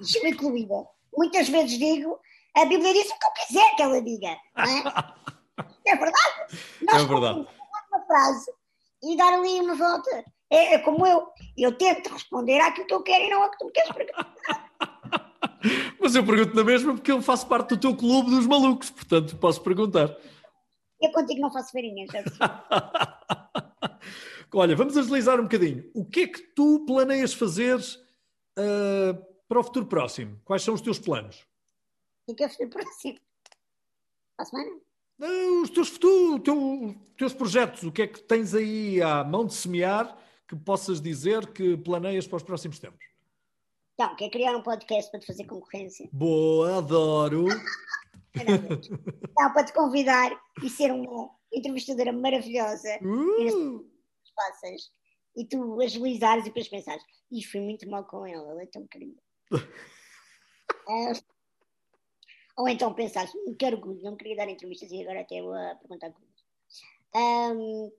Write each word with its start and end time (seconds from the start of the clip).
Isso 0.00 0.26
incluída. 0.26 0.74
Muitas 1.16 1.48
vezes 1.48 1.78
digo, 1.78 2.18
a 2.56 2.64
Bíblia 2.64 2.92
diz 2.92 3.06
o 3.06 3.18
que 3.18 3.26
eu 3.26 3.46
quiser 3.46 3.76
que 3.76 3.82
ela 3.82 4.02
diga. 4.02 4.36
Não 4.56 4.64
é? 4.64 5.64
é 5.86 5.96
verdade? 5.96 6.58
Nós 6.82 7.02
é 7.02 7.06
verdade. 7.06 7.48
uma 7.92 8.06
frase 8.06 8.50
e 9.04 9.16
dar 9.16 9.34
ali 9.34 9.60
uma 9.60 9.76
volta. 9.76 10.24
É, 10.52 10.74
é, 10.74 10.78
como 10.78 11.06
eu. 11.06 11.26
Eu 11.56 11.72
tento 11.72 12.12
responder 12.12 12.60
àquilo 12.60 12.86
que 12.86 12.92
eu 12.92 13.02
quero 13.02 13.24
e 13.24 13.30
não 13.30 13.42
àquilo 13.42 13.52
que 13.52 13.58
tu 13.58 13.66
me 13.66 13.72
queres 13.72 13.92
perguntar. 13.92 14.34
Mas 15.98 16.14
eu 16.14 16.26
pergunto 16.26 16.54
na 16.54 16.62
mesma 16.62 16.92
porque 16.92 17.10
eu 17.10 17.22
faço 17.22 17.46
parte 17.46 17.70
do 17.70 17.80
teu 17.80 17.96
clube 17.96 18.30
dos 18.30 18.46
malucos, 18.46 18.90
portanto 18.90 19.34
posso 19.38 19.62
perguntar. 19.62 20.14
Eu 21.00 21.10
contigo 21.10 21.40
não 21.40 21.50
faço 21.50 21.72
farinha, 21.72 22.06
já 22.06 22.22
Olha, 24.54 24.76
vamos 24.76 24.94
agilizar 24.98 25.40
um 25.40 25.44
bocadinho. 25.44 25.90
O 25.94 26.04
que 26.04 26.20
é 26.20 26.26
que 26.26 26.40
tu 26.54 26.84
planeias 26.84 27.32
fazer 27.32 27.78
uh, 27.78 29.14
para 29.48 29.58
o 29.58 29.64
futuro 29.64 29.86
próximo? 29.86 30.38
Quais 30.44 30.62
são 30.62 30.74
os 30.74 30.82
teus 30.82 30.98
planos? 30.98 31.46
O 32.26 32.34
que 32.34 32.44
é 32.44 32.46
o 32.46 32.50
futuro 32.50 32.68
próximo? 32.68 33.18
Para 34.36 34.42
a 34.42 34.44
semana? 34.44 34.70
Uh, 35.18 35.62
os 35.62 35.70
teus 35.70 35.88
futuros, 35.88 36.42
teu, 36.42 36.94
teus 37.16 37.32
projetos, 37.32 37.82
o 37.84 37.90
que 37.90 38.02
é 38.02 38.06
que 38.06 38.20
tens 38.20 38.54
aí 38.54 39.00
à 39.00 39.24
mão 39.24 39.46
de 39.46 39.54
semear 39.54 40.18
que 40.52 40.64
possas 40.64 41.00
dizer 41.00 41.50
que 41.52 41.78
planeias 41.78 42.26
para 42.26 42.36
os 42.36 42.42
próximos 42.42 42.78
tempos? 42.78 43.06
Então, 43.94 44.14
quer 44.16 44.28
criar 44.28 44.54
um 44.54 44.62
podcast 44.62 45.10
para 45.10 45.20
te 45.20 45.26
fazer 45.26 45.44
concorrência? 45.46 46.08
Boa, 46.12 46.78
adoro! 46.78 47.46
Não, 49.38 49.52
para 49.52 49.64
te 49.64 49.72
convidar 49.72 50.30
e 50.62 50.68
ser 50.68 50.90
uma 50.90 51.30
entrevistadora 51.52 52.12
maravilhosa 52.12 52.98
uh. 53.02 53.40
e 53.40 53.92
e 55.34 55.46
tu 55.46 55.80
agilizares 55.80 56.44
e 56.44 56.48
depois 56.48 56.68
pensares, 56.68 57.02
e 57.30 57.42
fui 57.42 57.60
muito 57.60 57.88
mal 57.88 58.04
com 58.04 58.26
ela, 58.26 58.50
ela 58.50 58.62
é 58.62 58.66
tão 58.66 58.86
querida. 58.86 59.20
uh, 59.50 59.58
ou 62.58 62.68
então 62.68 62.92
pensares, 62.92 63.32
que 63.58 63.66
orgulho, 63.66 64.02
não 64.02 64.16
queria 64.16 64.36
dar 64.36 64.48
entrevistas 64.50 64.90
e 64.90 65.00
agora 65.00 65.22
até 65.22 65.40
vou 65.40 65.54
a 65.54 65.74
perguntar 65.76 66.12
coisas. 66.12 66.32
Um, 67.14 67.90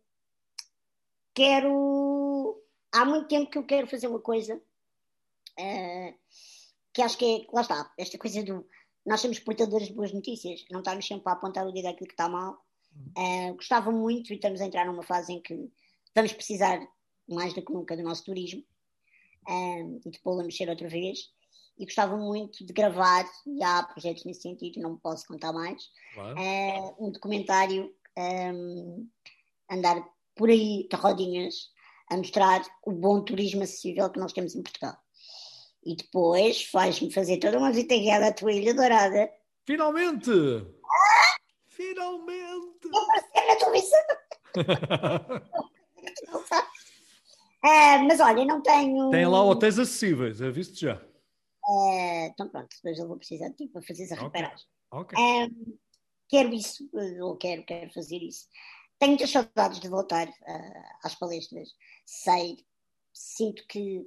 quero. 1.34 2.23
Há 2.94 3.06
muito 3.06 3.28
tempo 3.28 3.50
que 3.50 3.58
eu 3.58 3.66
quero 3.66 3.88
fazer 3.88 4.08
uma 4.08 4.20
coisa 4.20 4.56
uh, 4.56 6.14
que 6.94 7.02
acho 7.02 7.18
que 7.18 7.26
é, 7.26 7.48
lá 7.52 7.62
está, 7.62 7.92
esta 7.98 8.18
coisa 8.18 8.44
do 8.44 8.66
nós 9.06 9.20
somos 9.20 9.40
portadores 9.40 9.88
de 9.88 9.94
boas 9.94 10.14
notícias, 10.14 10.64
não 10.72 10.80
estamos 10.80 11.06
sempre 11.06 11.30
a 11.30 11.34
apontar 11.34 11.68
o 11.68 11.72
dedo 11.72 11.88
àquilo 11.88 12.08
que 12.08 12.14
está 12.14 12.30
mal. 12.30 12.58
Uh, 13.18 13.54
gostava 13.56 13.92
muito 13.92 14.32
e 14.32 14.36
estamos 14.36 14.62
a 14.62 14.66
entrar 14.66 14.86
numa 14.86 15.04
fase 15.04 15.34
em 15.34 15.42
que 15.42 15.70
vamos 16.16 16.32
precisar 16.32 16.80
mais 17.28 17.54
do 17.54 17.62
que 17.66 17.74
nunca 17.74 17.98
do 17.98 18.04
nosso 18.04 18.24
turismo 18.24 18.64
uh, 19.50 20.02
e 20.06 20.10
de 20.10 20.20
pô-lo 20.20 20.42
a 20.42 20.44
mexer 20.44 20.70
outra 20.70 20.88
vez. 20.88 21.32
E 21.78 21.86
gostava 21.86 22.16
muito 22.16 22.64
de 22.64 22.72
gravar, 22.72 23.26
e 23.48 23.64
há 23.64 23.82
projetos 23.84 24.24
nesse 24.26 24.44
sentido, 24.44 24.80
não 24.80 24.96
posso 24.96 25.28
contar 25.28 25.52
mais, 25.52 25.90
claro. 26.14 26.38
uh, 26.40 27.08
um 27.08 27.12
documentário 27.12 27.94
um, 28.16 29.10
andar 29.70 30.08
por 30.36 30.50
aí 30.50 30.88
de 30.88 30.96
rodinhas 30.96 31.73
a 32.10 32.18
mostrar 32.18 32.64
o 32.86 32.92
bom 32.92 33.22
turismo 33.24 33.64
acessível 33.64 34.10
que 34.10 34.20
nós 34.20 34.34
temos 34.34 34.56
em 34.56 34.62
Portugal. 34.62 34.98
E 35.86 35.96
depois 35.96 36.64
faz-me 36.66 37.12
fazer 37.12 37.38
toda 37.38 37.58
uma 37.58 37.72
visita 37.72 37.96
guiada 37.96 38.28
à 38.28 38.34
tua 38.34 38.54
Ilha 38.54 38.74
Dourada. 38.74 39.30
Finalmente! 39.66 40.32
Ah! 40.32 41.36
Finalmente! 41.68 42.86
Eu 42.86 43.02
aparecer 43.02 43.48
na 43.48 43.56
televisão! 43.56 44.00
ah, 47.64 47.98
mas 48.08 48.20
olha, 48.20 48.46
não 48.46 48.62
tenho. 48.62 49.10
Tem 49.10 49.26
lá 49.26 49.44
hotéis 49.44 49.80
acessíveis, 49.80 50.42
é 50.42 50.50
visto 50.52 50.80
já. 50.80 51.02
Ah, 51.66 52.28
então 52.30 52.50
pronto, 52.50 52.70
depois 52.76 53.00
eu 53.00 53.08
vou 53.08 53.18
precisar 53.18 53.50
de 53.50 53.56
ti 53.56 53.68
para 53.68 53.82
fazer 53.82 54.04
essa 54.04 54.16
reparagem. 54.16 54.66
Okay. 54.92 55.18
Ah, 55.18 55.48
quero 56.30 56.54
isso, 56.54 56.90
ou 57.22 57.36
quero, 57.38 57.64
quero 57.66 57.92
fazer 57.94 58.18
isso. 58.18 58.48
Tenho 59.04 59.18
muitas 59.18 59.32
saudades 59.32 59.82
de 59.82 59.90
voltar 59.90 60.34
às 61.04 61.14
palestras. 61.16 61.76
Sei, 62.06 62.66
sinto 63.12 63.68
que 63.68 64.02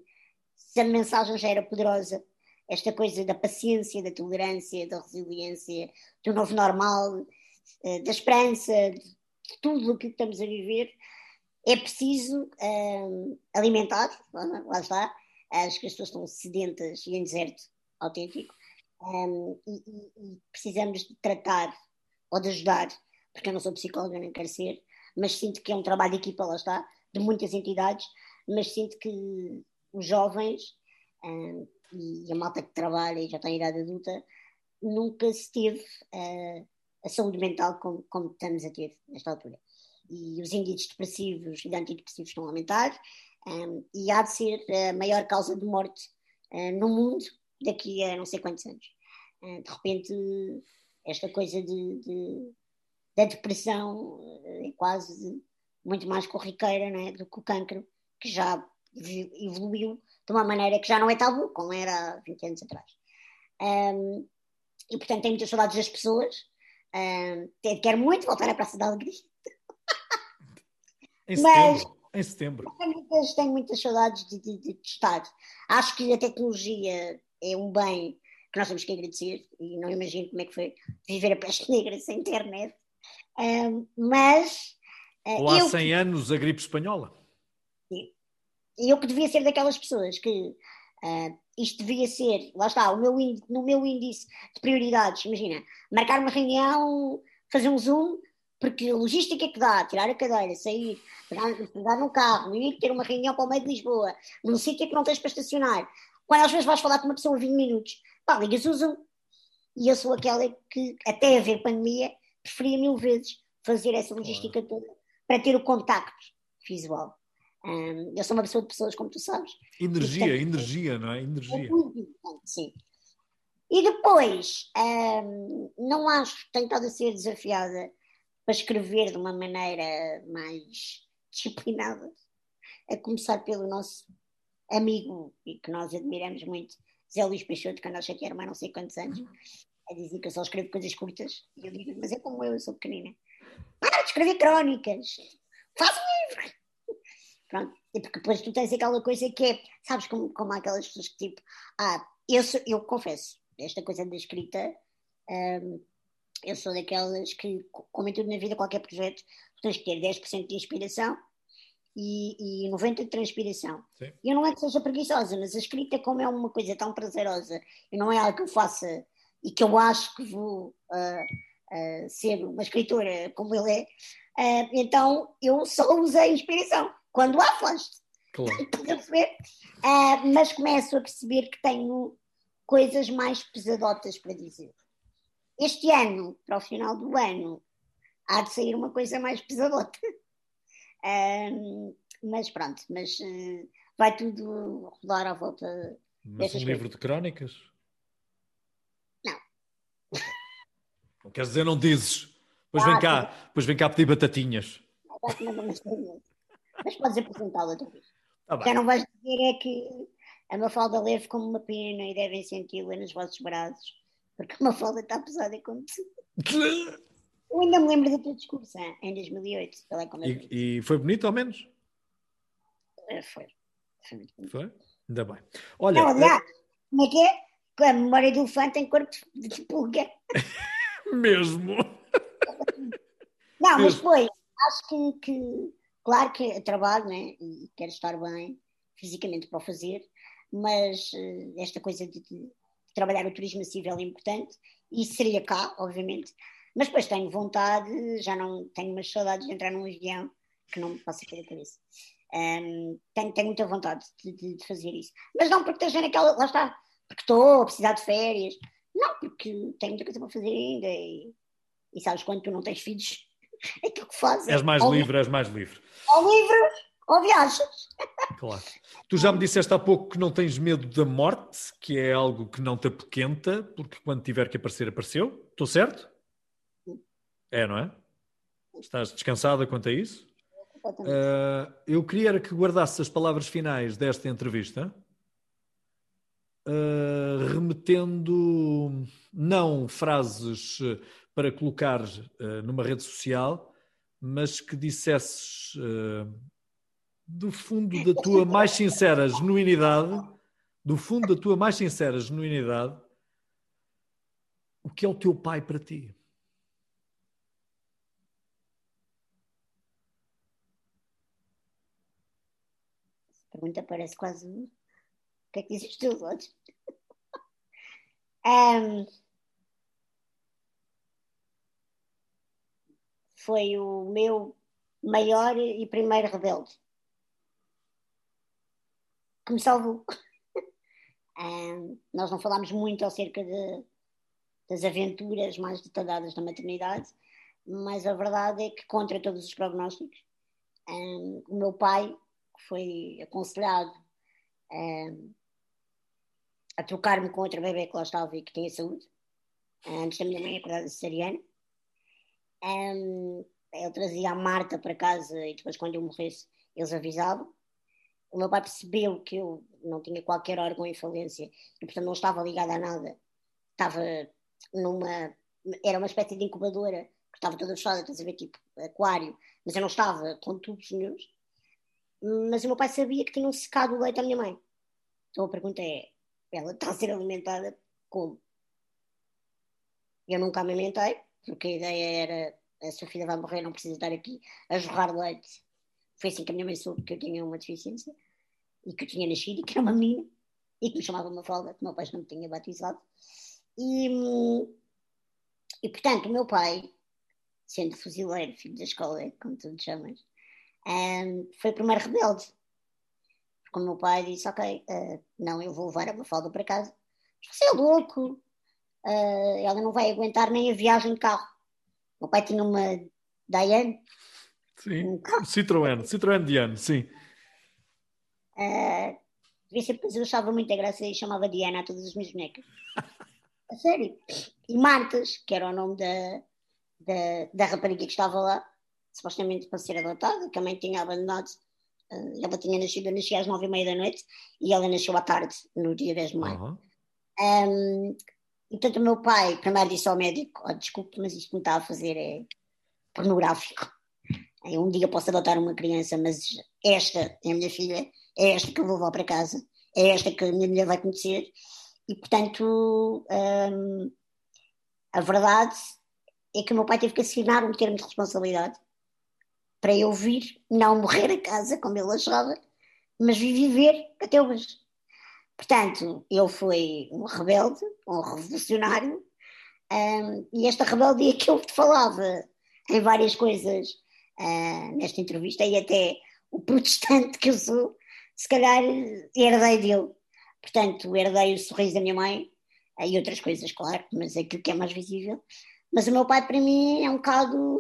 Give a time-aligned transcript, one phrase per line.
[0.54, 2.24] se a mensagem já era poderosa,
[2.66, 5.92] esta coisa da paciência, da tolerância, da resiliência,
[6.24, 7.26] do novo normal,
[7.84, 10.90] eh, da esperança, de tudo o que estamos a viver,
[11.66, 15.14] é preciso eh, alimentar, lá está,
[15.52, 17.64] acho que as pessoas estão sedentas e em deserto
[18.00, 18.54] autêntico,
[19.02, 21.70] um, eh, e, e, precisamos de tratar
[22.30, 22.88] ou de ajudar,
[23.34, 24.82] porque eu não sou psicóloga, nem quero ser,
[25.16, 28.06] mas sinto que é um trabalho de equipa, lá está, de muitas entidades,
[28.48, 29.62] mas sinto que
[29.92, 30.76] os jovens
[31.24, 34.24] um, e a malta que trabalha e já tem idade adulta
[34.82, 36.68] nunca se teve uh,
[37.04, 39.58] a saúde mental como, como, estamos a ter nesta altura.
[40.10, 43.00] e os índices depressivos e de antidepressivos estão a aumentar
[43.46, 46.10] um, e há de ser a maior causa de morte
[46.52, 47.24] uh, no mundo
[47.62, 48.86] daqui a não sei quantos anos.
[49.42, 50.64] Uh, de repente,
[51.06, 52.52] esta coisa de, de
[53.16, 55.42] da depressão é quase
[55.84, 57.86] muito mais corriqueira não é, do que o cancro,
[58.20, 58.62] que já
[58.94, 62.86] evoluiu de uma maneira que já não é tabu, como era há 20 anos atrás.
[63.62, 64.28] Um,
[64.90, 66.34] e portanto tenho muitas saudades das pessoas.
[66.94, 67.48] Um,
[67.82, 69.12] quero muito voltar à Praça da Alegria.
[71.28, 71.96] Em Mas, setembro.
[72.14, 72.74] Em setembro.
[72.78, 75.22] Tenho muitas, tenho muitas saudades de, de, de, estar.
[75.68, 78.18] Acho que a tecnologia é um bem
[78.52, 80.74] que nós temos que agradecer e não imagino como é que foi
[81.08, 82.74] viver a peste negra sem internet.
[83.96, 84.76] Mas.
[85.26, 87.12] Uh, Ou há eu, 100 anos a gripe espanhola.
[87.92, 88.12] Sim.
[88.78, 93.18] Eu que devia ser daquelas pessoas que uh, isto devia ser, lá está, o meu
[93.18, 97.20] índice, no meu índice de prioridades, imagina, marcar uma reunião,
[97.50, 98.18] fazer um zoom,
[98.60, 102.90] porque a logística que dá, tirar a cadeira, sair, pegar, pegar no carro, ir ter
[102.90, 104.14] uma reunião para o meio de Lisboa,
[104.44, 105.88] num sítio que não tens para estacionar,
[106.26, 108.96] quando às vezes vais falar com uma pessoa 20 minutos, pá, ligas o zoom.
[109.76, 112.10] E eu sou aquela que, até haver pandemia,
[112.46, 114.86] preferia mil vezes fazer essa logística toda
[115.26, 116.24] para ter o contacto
[116.68, 117.18] visual.
[117.64, 119.50] Um, eu sou uma pessoa de pessoas, como tu sabes.
[119.80, 121.22] Energia, e, portanto, energia, não é?
[121.22, 121.56] Energia.
[121.56, 122.72] É muito importante, sim.
[123.68, 127.90] E depois, um, não acho que tenho estado a ser desafiada
[128.44, 132.08] para escrever de uma maneira mais disciplinada,
[132.88, 134.06] a começar pelo nosso
[134.70, 136.76] amigo e que nós admiramos muito,
[137.12, 139.20] Zé Luís Peixoto, que anda a chatear mais não sei quantos anos,
[139.90, 141.44] a dizer que eu só escrevo coisas curtas.
[141.56, 143.14] E eu digo, mas é como eu, eu sou pequenina.
[143.80, 145.16] Para de escrever crónicas,
[145.78, 146.54] faz um livro.
[147.48, 150.86] Pronto, e porque depois tu tens aquela coisa que é, sabes como, como há aquelas
[150.86, 151.42] pessoas que tipo,
[151.80, 154.74] ah, eu, sou, eu confesso, esta coisa da escrita,
[155.30, 155.84] um,
[156.44, 159.22] eu sou daquelas que, como em tudo na vida, qualquer projeto,
[159.62, 161.16] tens que ter 10% de inspiração
[161.96, 163.82] e, e 90% de transpiração.
[163.96, 164.12] Sim.
[164.22, 167.60] Eu não é que seja preguiçosa, mas a escrita, como é uma coisa tão prazerosa
[167.90, 169.06] e não é algo que eu faça
[169.42, 171.22] e que eu acho que vou uh,
[171.74, 173.82] uh, ser uma escritora como ele é,
[174.38, 177.88] uh, então eu só usei inspiração quando há flash.
[178.32, 178.52] Claro.
[180.32, 182.16] mas começo a perceber que tenho
[182.66, 184.74] coisas mais pesadotas para dizer.
[185.58, 187.62] Este ano, para o final do ano,
[188.28, 189.98] há de sair uma coisa mais pesadota.
[192.22, 193.18] Mas pronto, mas
[193.96, 195.66] vai tudo rodar à volta.
[196.24, 197.52] Mas um livro de crónicas?
[199.24, 199.38] Não.
[201.26, 202.32] Não queres dizer, não dizes.
[202.70, 204.80] Pois ah, vem cá, depois vem cá pedir batatinhas.
[205.20, 208.06] Mas podes apresentá-la outra vez.
[208.46, 210.08] Tá Já não vais dizer é que
[210.50, 213.92] a Mafalda leve como uma pena e devem senti-la nos vossos braços,
[214.36, 216.02] porque a Mafalda está pesada como tu.
[217.50, 219.78] Eu ainda me lembro do teu discurso, em 2008.
[219.90, 221.68] É e, e, foi bonito, ao menos?
[223.08, 223.46] Eh, foi.
[224.08, 224.50] Foi muito bonito.
[224.52, 224.72] Foi?
[225.08, 225.38] Ainda bem.
[225.78, 226.52] Olha, não, aliás, é...
[226.90, 227.46] como é que é?
[227.88, 230.08] A memória do elefante tem corpo de pulga.
[231.12, 231.76] Mesmo.
[233.60, 234.28] Não, mas foi.
[234.68, 235.72] Acho que, que
[236.06, 238.56] Claro que trabalho né, e quero estar bem
[238.96, 240.00] fisicamente para o fazer,
[240.52, 242.48] mas uh, esta coisa de, de,
[242.94, 244.56] trabalhar o turismo civil é importante
[244.92, 246.32] e seria cá, obviamente.
[246.76, 250.30] Mas depois tenho vontade, já não tenho umas saudades de entrar num avião
[250.72, 251.76] que não me passa pela cabeça.
[252.32, 255.10] Um, tenho, tenho muita vontade de, de, de, fazer isso.
[255.36, 256.36] Mas não porque esteja naquela.
[256.36, 256.78] Lá está,
[257.08, 258.54] porque estou a precisar de férias.
[258.96, 260.86] Não, porque tenho muita coisa para fazer ainda.
[260.86, 261.34] E,
[261.94, 263.28] e sabes, quando tu não tens filhos,
[263.84, 264.48] é aquilo que fazes.
[264.48, 265.80] És mais livre, és mais livre.
[266.08, 266.56] Ou livre
[267.06, 267.60] ou viajas.
[268.40, 268.62] Claro.
[269.08, 272.46] Tu já me disseste há pouco que não tens medo da morte, que é algo
[272.50, 275.46] que não te apoquenta, porque quando tiver que aparecer, apareceu.
[275.50, 276.06] Estou certo?
[277.50, 277.90] É, não é?
[278.78, 280.26] Estás descansada quanto a isso?
[280.84, 284.92] Uh, eu queria que guardasses as palavras finais desta entrevista,
[286.66, 290.78] uh, remetendo não frases
[291.34, 293.72] para colocar uh, numa rede social,
[294.20, 296.32] mas que dissesses uh,
[297.26, 300.28] do fundo da tua mais sincera genuinidade,
[300.84, 302.98] do fundo da tua mais sincera genuinidade,
[304.82, 306.14] o que é o teu pai para ti?
[313.50, 314.70] Pergunta parece quase.
[315.56, 316.54] Que é que dizes teus olhos?
[318.44, 319.06] um,
[323.34, 324.54] foi o meu
[325.02, 326.78] maior e primeiro rebelde.
[329.46, 330.04] Que me salvou.
[331.40, 333.82] um, nós não falámos muito acerca de,
[334.68, 337.08] das aventuras mais detalhadas da maternidade,
[337.66, 340.22] mas a verdade é que, contra todos os prognósticos,
[340.86, 342.14] um, o meu pai
[342.68, 343.90] foi aconselhado
[344.70, 345.34] um,
[346.76, 349.08] a trocar-me com outra bebê que lá estava e que tinha saúde,
[349.86, 351.38] antes da minha mãe acordar de cesariana.
[352.62, 357.52] Um, ele trazia a Marta para casa e depois, quando eu morresse, eles avisavam.
[358.30, 361.50] O meu pai percebeu que eu não tinha qualquer órgão em falência
[361.80, 363.16] e, portanto, não estava ligada a nada.
[363.72, 364.02] Estava
[364.74, 365.34] numa.
[365.84, 369.74] Era uma espécie de incubadora que estava toda fechada, estás a ver, tipo aquário, mas
[369.74, 371.28] eu não estava com tubos nenhums.
[372.50, 374.58] Mas o meu pai sabia que tinham secado o leite à minha mãe.
[375.30, 376.08] Então a pergunta é:
[376.56, 377.78] ela está a ser alimentada
[378.08, 378.40] como?
[380.28, 384.12] Eu nunca amamentei, porque a ideia era a sua filha vai morrer, não precisa estar
[384.12, 385.64] aqui a jorrar leite.
[386.16, 388.14] Foi assim que a minha mãe soube que eu tinha uma deficiência
[388.84, 390.26] e que eu tinha nascido e que era uma menina
[390.80, 392.98] e que me chamava uma folga, que o meu pai não me tinha batizado.
[393.78, 394.08] E,
[395.82, 396.82] e portanto, o meu pai,
[397.66, 400.24] sendo fuzileiro, filho da escola, como tu te chamas,
[400.86, 402.44] um, foi o primeiro rebelde.
[403.66, 406.94] Porque o meu pai disse: Ok, uh, não, eu vou levar a Mafalda para casa.
[407.50, 408.40] Você é louco,
[409.04, 411.46] uh, ela não vai aguentar nem a viagem de carro.
[412.18, 412.98] O meu pai tinha uma
[413.48, 414.00] Diane.
[414.76, 417.08] Sim, um Citroën, Citroën Diane, sim.
[418.56, 419.16] Uh,
[419.72, 422.64] eu achava muita graça e chamava Diana a todas as minhas bonecas.
[423.68, 424.16] A sério.
[424.68, 426.42] E Martas, que era o nome da,
[427.00, 428.64] da, da rapariga que estava lá,
[429.12, 431.48] supostamente para ser adotada, que a mãe tinha abandonado.
[432.12, 434.22] Uh, ela tinha nascido, eu nasci às nove e meia da noite
[434.60, 436.60] e ela nasceu à tarde, no dia 10 de maio.
[436.60, 436.78] Uhum.
[437.38, 438.16] Um,
[438.70, 441.60] e portanto o meu pai primeiro disse ao médico, oh, desculpe, mas isto que me
[441.60, 442.44] está a fazer é
[443.14, 443.90] pornográfico.
[444.64, 446.40] Um dia posso adotar uma criança, mas
[446.84, 449.62] esta é a minha filha, é esta que eu vou levar para casa,
[449.96, 451.46] é esta que a minha mulher vai conhecer.
[452.08, 454.10] E portanto, um,
[455.12, 455.76] a verdade
[456.54, 458.76] é que o meu pai teve que assinar um termo de responsabilidade
[459.80, 462.54] para eu vir, não morrer a casa, como ele achava,
[463.20, 464.66] mas viver até hoje.
[465.56, 469.24] Portanto, ele foi um rebelde, um revolucionário,
[469.92, 472.44] um, e esta rebeldia que eu te falava
[472.90, 473.88] em várias coisas
[474.38, 476.16] uh, nesta entrevista, e até
[476.50, 477.96] o protestante que eu sou,
[478.34, 478.82] se calhar
[479.34, 480.08] herdei dele.
[480.60, 482.50] Portanto, herdei o sorriso da minha mãe
[483.00, 485.42] e outras coisas, claro, mas é aquilo que é mais visível.
[485.92, 487.78] Mas o meu pai, para mim, é um bocado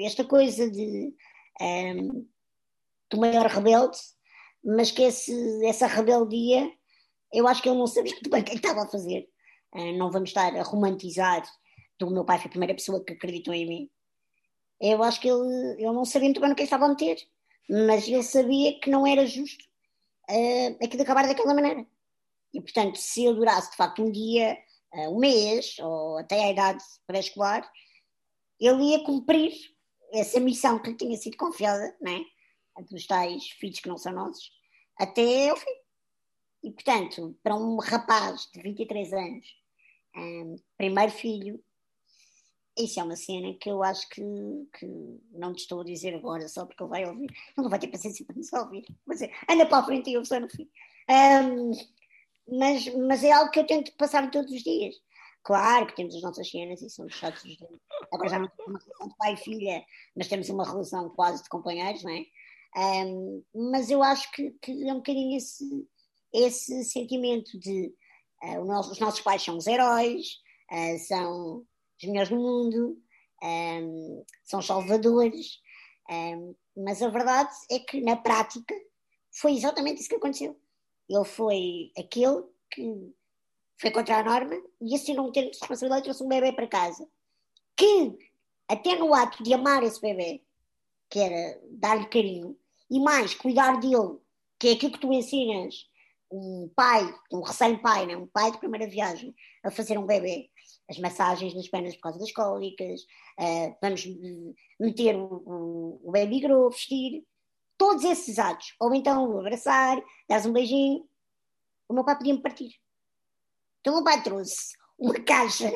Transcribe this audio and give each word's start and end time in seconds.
esta 0.00 0.24
coisa 0.24 0.70
de, 0.70 1.14
um, 1.60 2.26
do 3.10 3.18
maior 3.18 3.46
rebelde, 3.46 3.98
mas 4.64 4.90
que 4.90 5.02
esse, 5.02 5.32
essa 5.64 5.86
rebeldia, 5.86 6.70
eu 7.32 7.46
acho 7.46 7.62
que 7.62 7.68
ele 7.68 7.78
não 7.78 7.86
sabia 7.86 8.12
muito 8.14 8.30
bem 8.30 8.42
o 8.42 8.44
que, 8.44 8.52
é 8.52 8.54
estava 8.54 8.82
a 8.82 8.88
fazer. 8.88 9.28
Uh, 9.74 9.92
não 9.96 10.10
vamos 10.10 10.30
estar 10.30 10.54
a 10.54 10.62
romantizar 10.62 11.42
do 11.98 12.10
meu 12.10 12.24
pai 12.24 12.38
foi 12.38 12.46
a 12.46 12.50
primeira 12.50 12.74
pessoa 12.74 13.02
que 13.02 13.12
acreditou 13.12 13.54
em 13.54 13.66
mim. 13.66 13.90
Eu 14.80 15.02
acho 15.02 15.20
que 15.20 15.28
ele, 15.28 15.72
ele 15.72 15.92
não 15.92 16.04
sabia 16.04 16.28
muito 16.28 16.40
bem 16.40 16.50
no 16.50 16.54
que 16.54 16.62
ele 16.62 16.66
estava 16.66 16.84
a 16.84 16.88
meter, 16.88 17.16
mas 17.68 18.06
ele 18.06 18.22
sabia 18.22 18.78
que 18.78 18.90
não 18.90 19.06
era 19.06 19.26
justo 19.26 19.64
uh, 20.30 20.84
aquilo 20.84 21.02
acabar 21.02 21.26
daquela 21.26 21.54
maneira. 21.54 21.86
E, 22.52 22.60
portanto, 22.60 22.96
se 22.96 23.24
eu 23.24 23.34
durasse 23.34 23.70
de 23.70 23.76
facto 23.76 24.02
um 24.02 24.10
dia, 24.10 24.56
uh, 24.94 25.14
um 25.14 25.18
mês, 25.18 25.76
ou 25.78 26.18
até 26.18 26.44
a 26.44 26.50
idade 26.50 26.84
pré-escolar, 27.06 27.70
ele 28.60 28.90
ia 28.90 29.04
cumprir 29.04 29.52
essa 30.18 30.40
missão 30.40 30.78
que 30.78 30.90
lhe 30.90 30.96
tinha 30.96 31.16
sido 31.16 31.36
confiada, 31.36 31.96
não 32.00 32.12
é? 32.12 32.24
dos 32.90 33.06
tais 33.06 33.48
filhos 33.50 33.80
que 33.80 33.88
não 33.88 33.96
são 33.96 34.12
nossos, 34.12 34.50
até 34.98 35.48
ao 35.48 35.56
fim. 35.56 35.70
E, 36.62 36.70
portanto, 36.70 37.38
para 37.42 37.54
um 37.54 37.76
rapaz 37.78 38.48
de 38.52 38.60
23 38.60 39.12
anos, 39.12 39.46
um, 40.16 40.56
primeiro 40.76 41.12
filho, 41.12 41.62
isso 42.76 43.00
é 43.00 43.02
uma 43.02 43.16
cena 43.16 43.54
que 43.54 43.70
eu 43.70 43.82
acho 43.82 44.08
que, 44.08 44.22
que 44.78 44.86
não 45.32 45.54
te 45.54 45.60
estou 45.60 45.80
a 45.80 45.84
dizer 45.84 46.14
agora 46.14 46.46
só 46.48 46.66
porque 46.66 46.82
ele 46.82 46.90
vai 46.90 47.06
ouvir. 47.06 47.30
Não 47.56 47.68
vai 47.68 47.78
ter 47.78 47.88
paciência 47.88 48.24
para 48.26 48.36
nos 48.36 48.52
ouvir. 48.52 48.84
Mas 49.06 49.22
é, 49.22 49.30
anda 49.48 49.64
para 49.64 49.78
a 49.78 49.84
frente 49.84 50.10
e 50.10 50.14
eu 50.14 50.24
só 50.24 50.38
no 50.38 50.48
fim. 50.48 50.68
Um, 51.08 51.70
mas, 52.58 52.94
mas 52.94 53.24
é 53.24 53.32
algo 53.32 53.50
que 53.50 53.60
eu 53.60 53.66
tento 53.66 53.92
passar 53.96 54.30
todos 54.30 54.52
os 54.52 54.62
dias. 54.62 54.94
Claro 55.46 55.86
que 55.86 55.94
temos 55.94 56.12
as 56.16 56.22
nossas 56.22 56.50
cenas 56.50 56.82
e 56.82 56.90
somos 56.90 57.14
chatos. 57.14 57.44
Agora 58.12 58.28
já 58.28 58.36
não 58.40 58.48
temos 58.48 58.66
uma 58.66 58.80
relação 58.80 59.08
de 59.08 59.16
pai 59.16 59.34
e 59.34 59.36
filha, 59.36 59.86
mas 60.16 60.26
temos 60.26 60.48
uma 60.48 60.64
relação 60.64 61.08
quase 61.10 61.44
de 61.44 61.48
companheiros, 61.48 62.02
não 62.02 62.10
é? 62.10 62.26
Um, 63.06 63.44
mas 63.70 63.88
eu 63.88 64.02
acho 64.02 64.28
que, 64.32 64.50
que, 64.60 64.72
é 64.72 64.92
um 64.92 64.96
bocadinho 64.96 65.36
esse, 65.36 65.88
esse 66.32 66.82
sentimento 66.82 67.56
de 67.60 67.94
uh, 68.42 68.64
nosso, 68.64 68.90
os 68.90 68.98
nossos 68.98 69.20
pais 69.20 69.40
são 69.40 69.56
os 69.56 69.68
heróis, 69.68 70.40
uh, 70.72 70.98
são 71.06 71.64
os 72.02 72.08
melhores 72.08 72.28
do 72.28 72.36
mundo, 72.36 73.00
um, 73.40 74.24
são 74.42 74.60
salvadores, 74.60 75.60
um, 76.10 76.56
mas 76.76 77.00
a 77.00 77.08
verdade 77.08 77.54
é 77.70 77.78
que 77.78 78.00
na 78.00 78.16
prática 78.16 78.74
foi 79.30 79.52
exatamente 79.52 80.00
isso 80.00 80.08
que 80.08 80.16
aconteceu. 80.16 80.60
Ele 81.08 81.24
foi 81.24 81.92
aquele 81.96 82.42
que 82.68 83.14
foi 83.78 83.90
contra 83.90 84.18
a 84.18 84.24
norma 84.24 84.56
e 84.80 84.94
assinou 84.94 85.28
um 85.28 85.32
termo 85.32 85.50
de 85.50 85.58
responsabilidade 85.58 86.02
e 86.02 86.04
trouxe 86.04 86.22
um 86.22 86.28
bebê 86.28 86.52
para 86.52 86.66
casa. 86.66 87.06
Que, 87.76 88.16
até 88.68 88.96
no 88.96 89.12
ato 89.12 89.42
de 89.42 89.52
amar 89.52 89.82
esse 89.82 90.00
bebê, 90.00 90.42
que 91.10 91.18
era 91.18 91.60
dar-lhe 91.70 92.06
carinho, 92.06 92.56
e 92.90 93.00
mais, 93.00 93.34
cuidar 93.34 93.78
dele, 93.78 94.18
que 94.58 94.68
é 94.68 94.72
aquilo 94.72 94.92
que 94.92 95.00
tu 95.00 95.12
ensinas 95.12 95.86
um 96.30 96.70
pai, 96.74 97.14
um 97.32 97.40
recém-pai, 97.40 98.06
né? 98.06 98.16
um 98.16 98.26
pai 98.26 98.50
de 98.50 98.58
primeira 98.58 98.88
viagem, 98.88 99.34
a 99.62 99.70
fazer 99.70 99.98
um 99.98 100.06
bebê, 100.06 100.50
as 100.88 100.98
massagens 100.98 101.54
nas 101.54 101.68
pernas 101.68 101.94
por 101.96 102.02
causa 102.02 102.18
das 102.18 102.32
cólicas, 102.32 103.02
uh, 103.38 103.76
vamos 103.80 104.04
meter 104.80 105.16
o, 105.16 106.00
o, 106.02 106.10
baby 106.10 106.40
grow, 106.40 106.70
vestir, 106.70 107.24
todos 107.78 108.04
esses 108.04 108.38
atos, 108.38 108.74
ou 108.80 108.94
então 108.94 109.38
abraçar, 109.38 110.02
dar 110.28 110.44
um 110.46 110.52
beijinho, 110.52 111.06
o 111.88 111.94
meu 111.94 112.04
pai 112.04 112.16
podia-me 112.16 112.42
partir. 112.42 112.70
Então 113.86 114.00
o 114.00 114.02
pai 114.02 114.20
trouxe 114.20 114.76
uma 114.98 115.14
caixa 115.14 115.70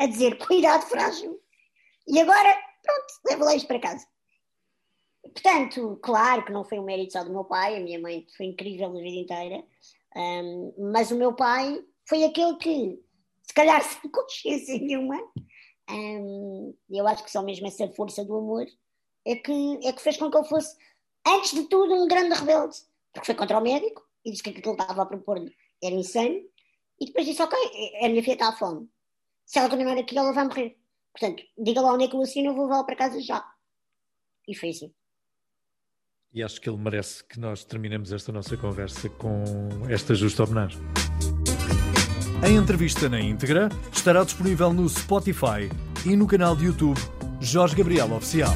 a 0.00 0.06
dizer 0.06 0.44
cuidado 0.44 0.82
frágil. 0.86 1.40
E 2.04 2.20
agora, 2.20 2.52
pronto, 2.82 3.06
levo 3.28 3.44
lá 3.44 3.54
isto 3.54 3.68
para 3.68 3.78
casa. 3.78 4.04
Portanto, 5.22 5.96
claro 6.02 6.44
que 6.44 6.50
não 6.50 6.64
foi 6.64 6.80
um 6.80 6.84
mérito 6.84 7.12
só 7.12 7.22
do 7.22 7.30
meu 7.30 7.44
pai, 7.44 7.76
a 7.76 7.80
minha 7.80 8.00
mãe 8.00 8.26
foi 8.36 8.46
incrível 8.46 8.88
a 8.88 9.00
vida 9.00 9.20
inteira, 9.20 9.64
um, 10.16 10.74
mas 10.92 11.12
o 11.12 11.16
meu 11.16 11.32
pai 11.32 11.80
foi 12.08 12.24
aquele 12.24 12.56
que, 12.56 13.00
se 13.44 13.54
calhar 13.54 13.80
sem 13.86 14.10
consciência 14.10 14.76
nenhuma, 14.76 15.16
um, 15.88 16.76
eu 16.90 17.06
acho 17.06 17.22
que 17.22 17.30
só 17.30 17.40
mesmo 17.40 17.68
essa 17.68 17.86
força 17.92 18.24
do 18.24 18.36
amor 18.36 18.66
é 19.24 19.36
que, 19.36 19.78
é 19.84 19.92
que 19.92 20.02
fez 20.02 20.16
com 20.16 20.28
que 20.28 20.36
ele 20.36 20.48
fosse, 20.48 20.76
antes 21.24 21.52
de 21.52 21.68
tudo, 21.68 21.94
um 21.94 22.08
grande 22.08 22.34
rebelde, 22.34 22.78
porque 23.12 23.26
foi 23.26 23.36
contra 23.36 23.58
o 23.58 23.62
médico 23.62 24.02
e 24.24 24.32
disse 24.32 24.42
que 24.42 24.50
aquilo 24.50 24.62
que 24.62 24.68
ele 24.70 24.82
estava 24.82 25.02
a 25.02 25.06
propor 25.06 25.38
era 25.80 25.94
insano, 25.94 26.42
e 27.00 27.06
depois 27.06 27.26
disse: 27.26 27.42
Ok, 27.42 27.58
a 28.02 28.08
minha 28.08 28.22
filha 28.22 28.34
está 28.34 28.48
à 28.48 28.52
fome. 28.52 28.88
Se 29.44 29.58
ela 29.58 29.68
continuar 29.68 29.98
aqui, 29.98 30.16
ela 30.16 30.32
vai 30.32 30.44
morrer. 30.44 30.78
Portanto, 31.12 31.42
diga 31.58 31.80
lá 31.80 31.92
onde 31.92 32.04
é 32.04 32.08
que 32.08 32.16
eu 32.16 32.22
assino, 32.22 32.50
eu 32.50 32.54
vou 32.54 32.64
levá-lo 32.64 32.86
para 32.86 32.96
casa 32.96 33.20
já. 33.20 33.44
E 34.48 34.54
foi 34.54 34.70
assim. 34.70 34.92
E 36.32 36.42
acho 36.42 36.60
que 36.60 36.68
ele 36.68 36.78
merece 36.78 37.22
que 37.24 37.38
nós 37.38 37.64
terminemos 37.64 38.12
esta 38.12 38.32
nossa 38.32 38.56
conversa 38.56 39.08
com 39.08 39.44
esta 39.88 40.14
justa 40.14 40.42
homenagem. 40.42 40.80
A 42.42 42.48
entrevista 42.48 43.08
na 43.08 43.20
íntegra 43.20 43.68
estará 43.92 44.24
disponível 44.24 44.72
no 44.72 44.88
Spotify 44.88 45.70
e 46.04 46.16
no 46.16 46.26
canal 46.26 46.56
de 46.56 46.66
YouTube 46.66 47.00
Jorge 47.40 47.76
Gabriel 47.76 48.12
Oficial. 48.12 48.52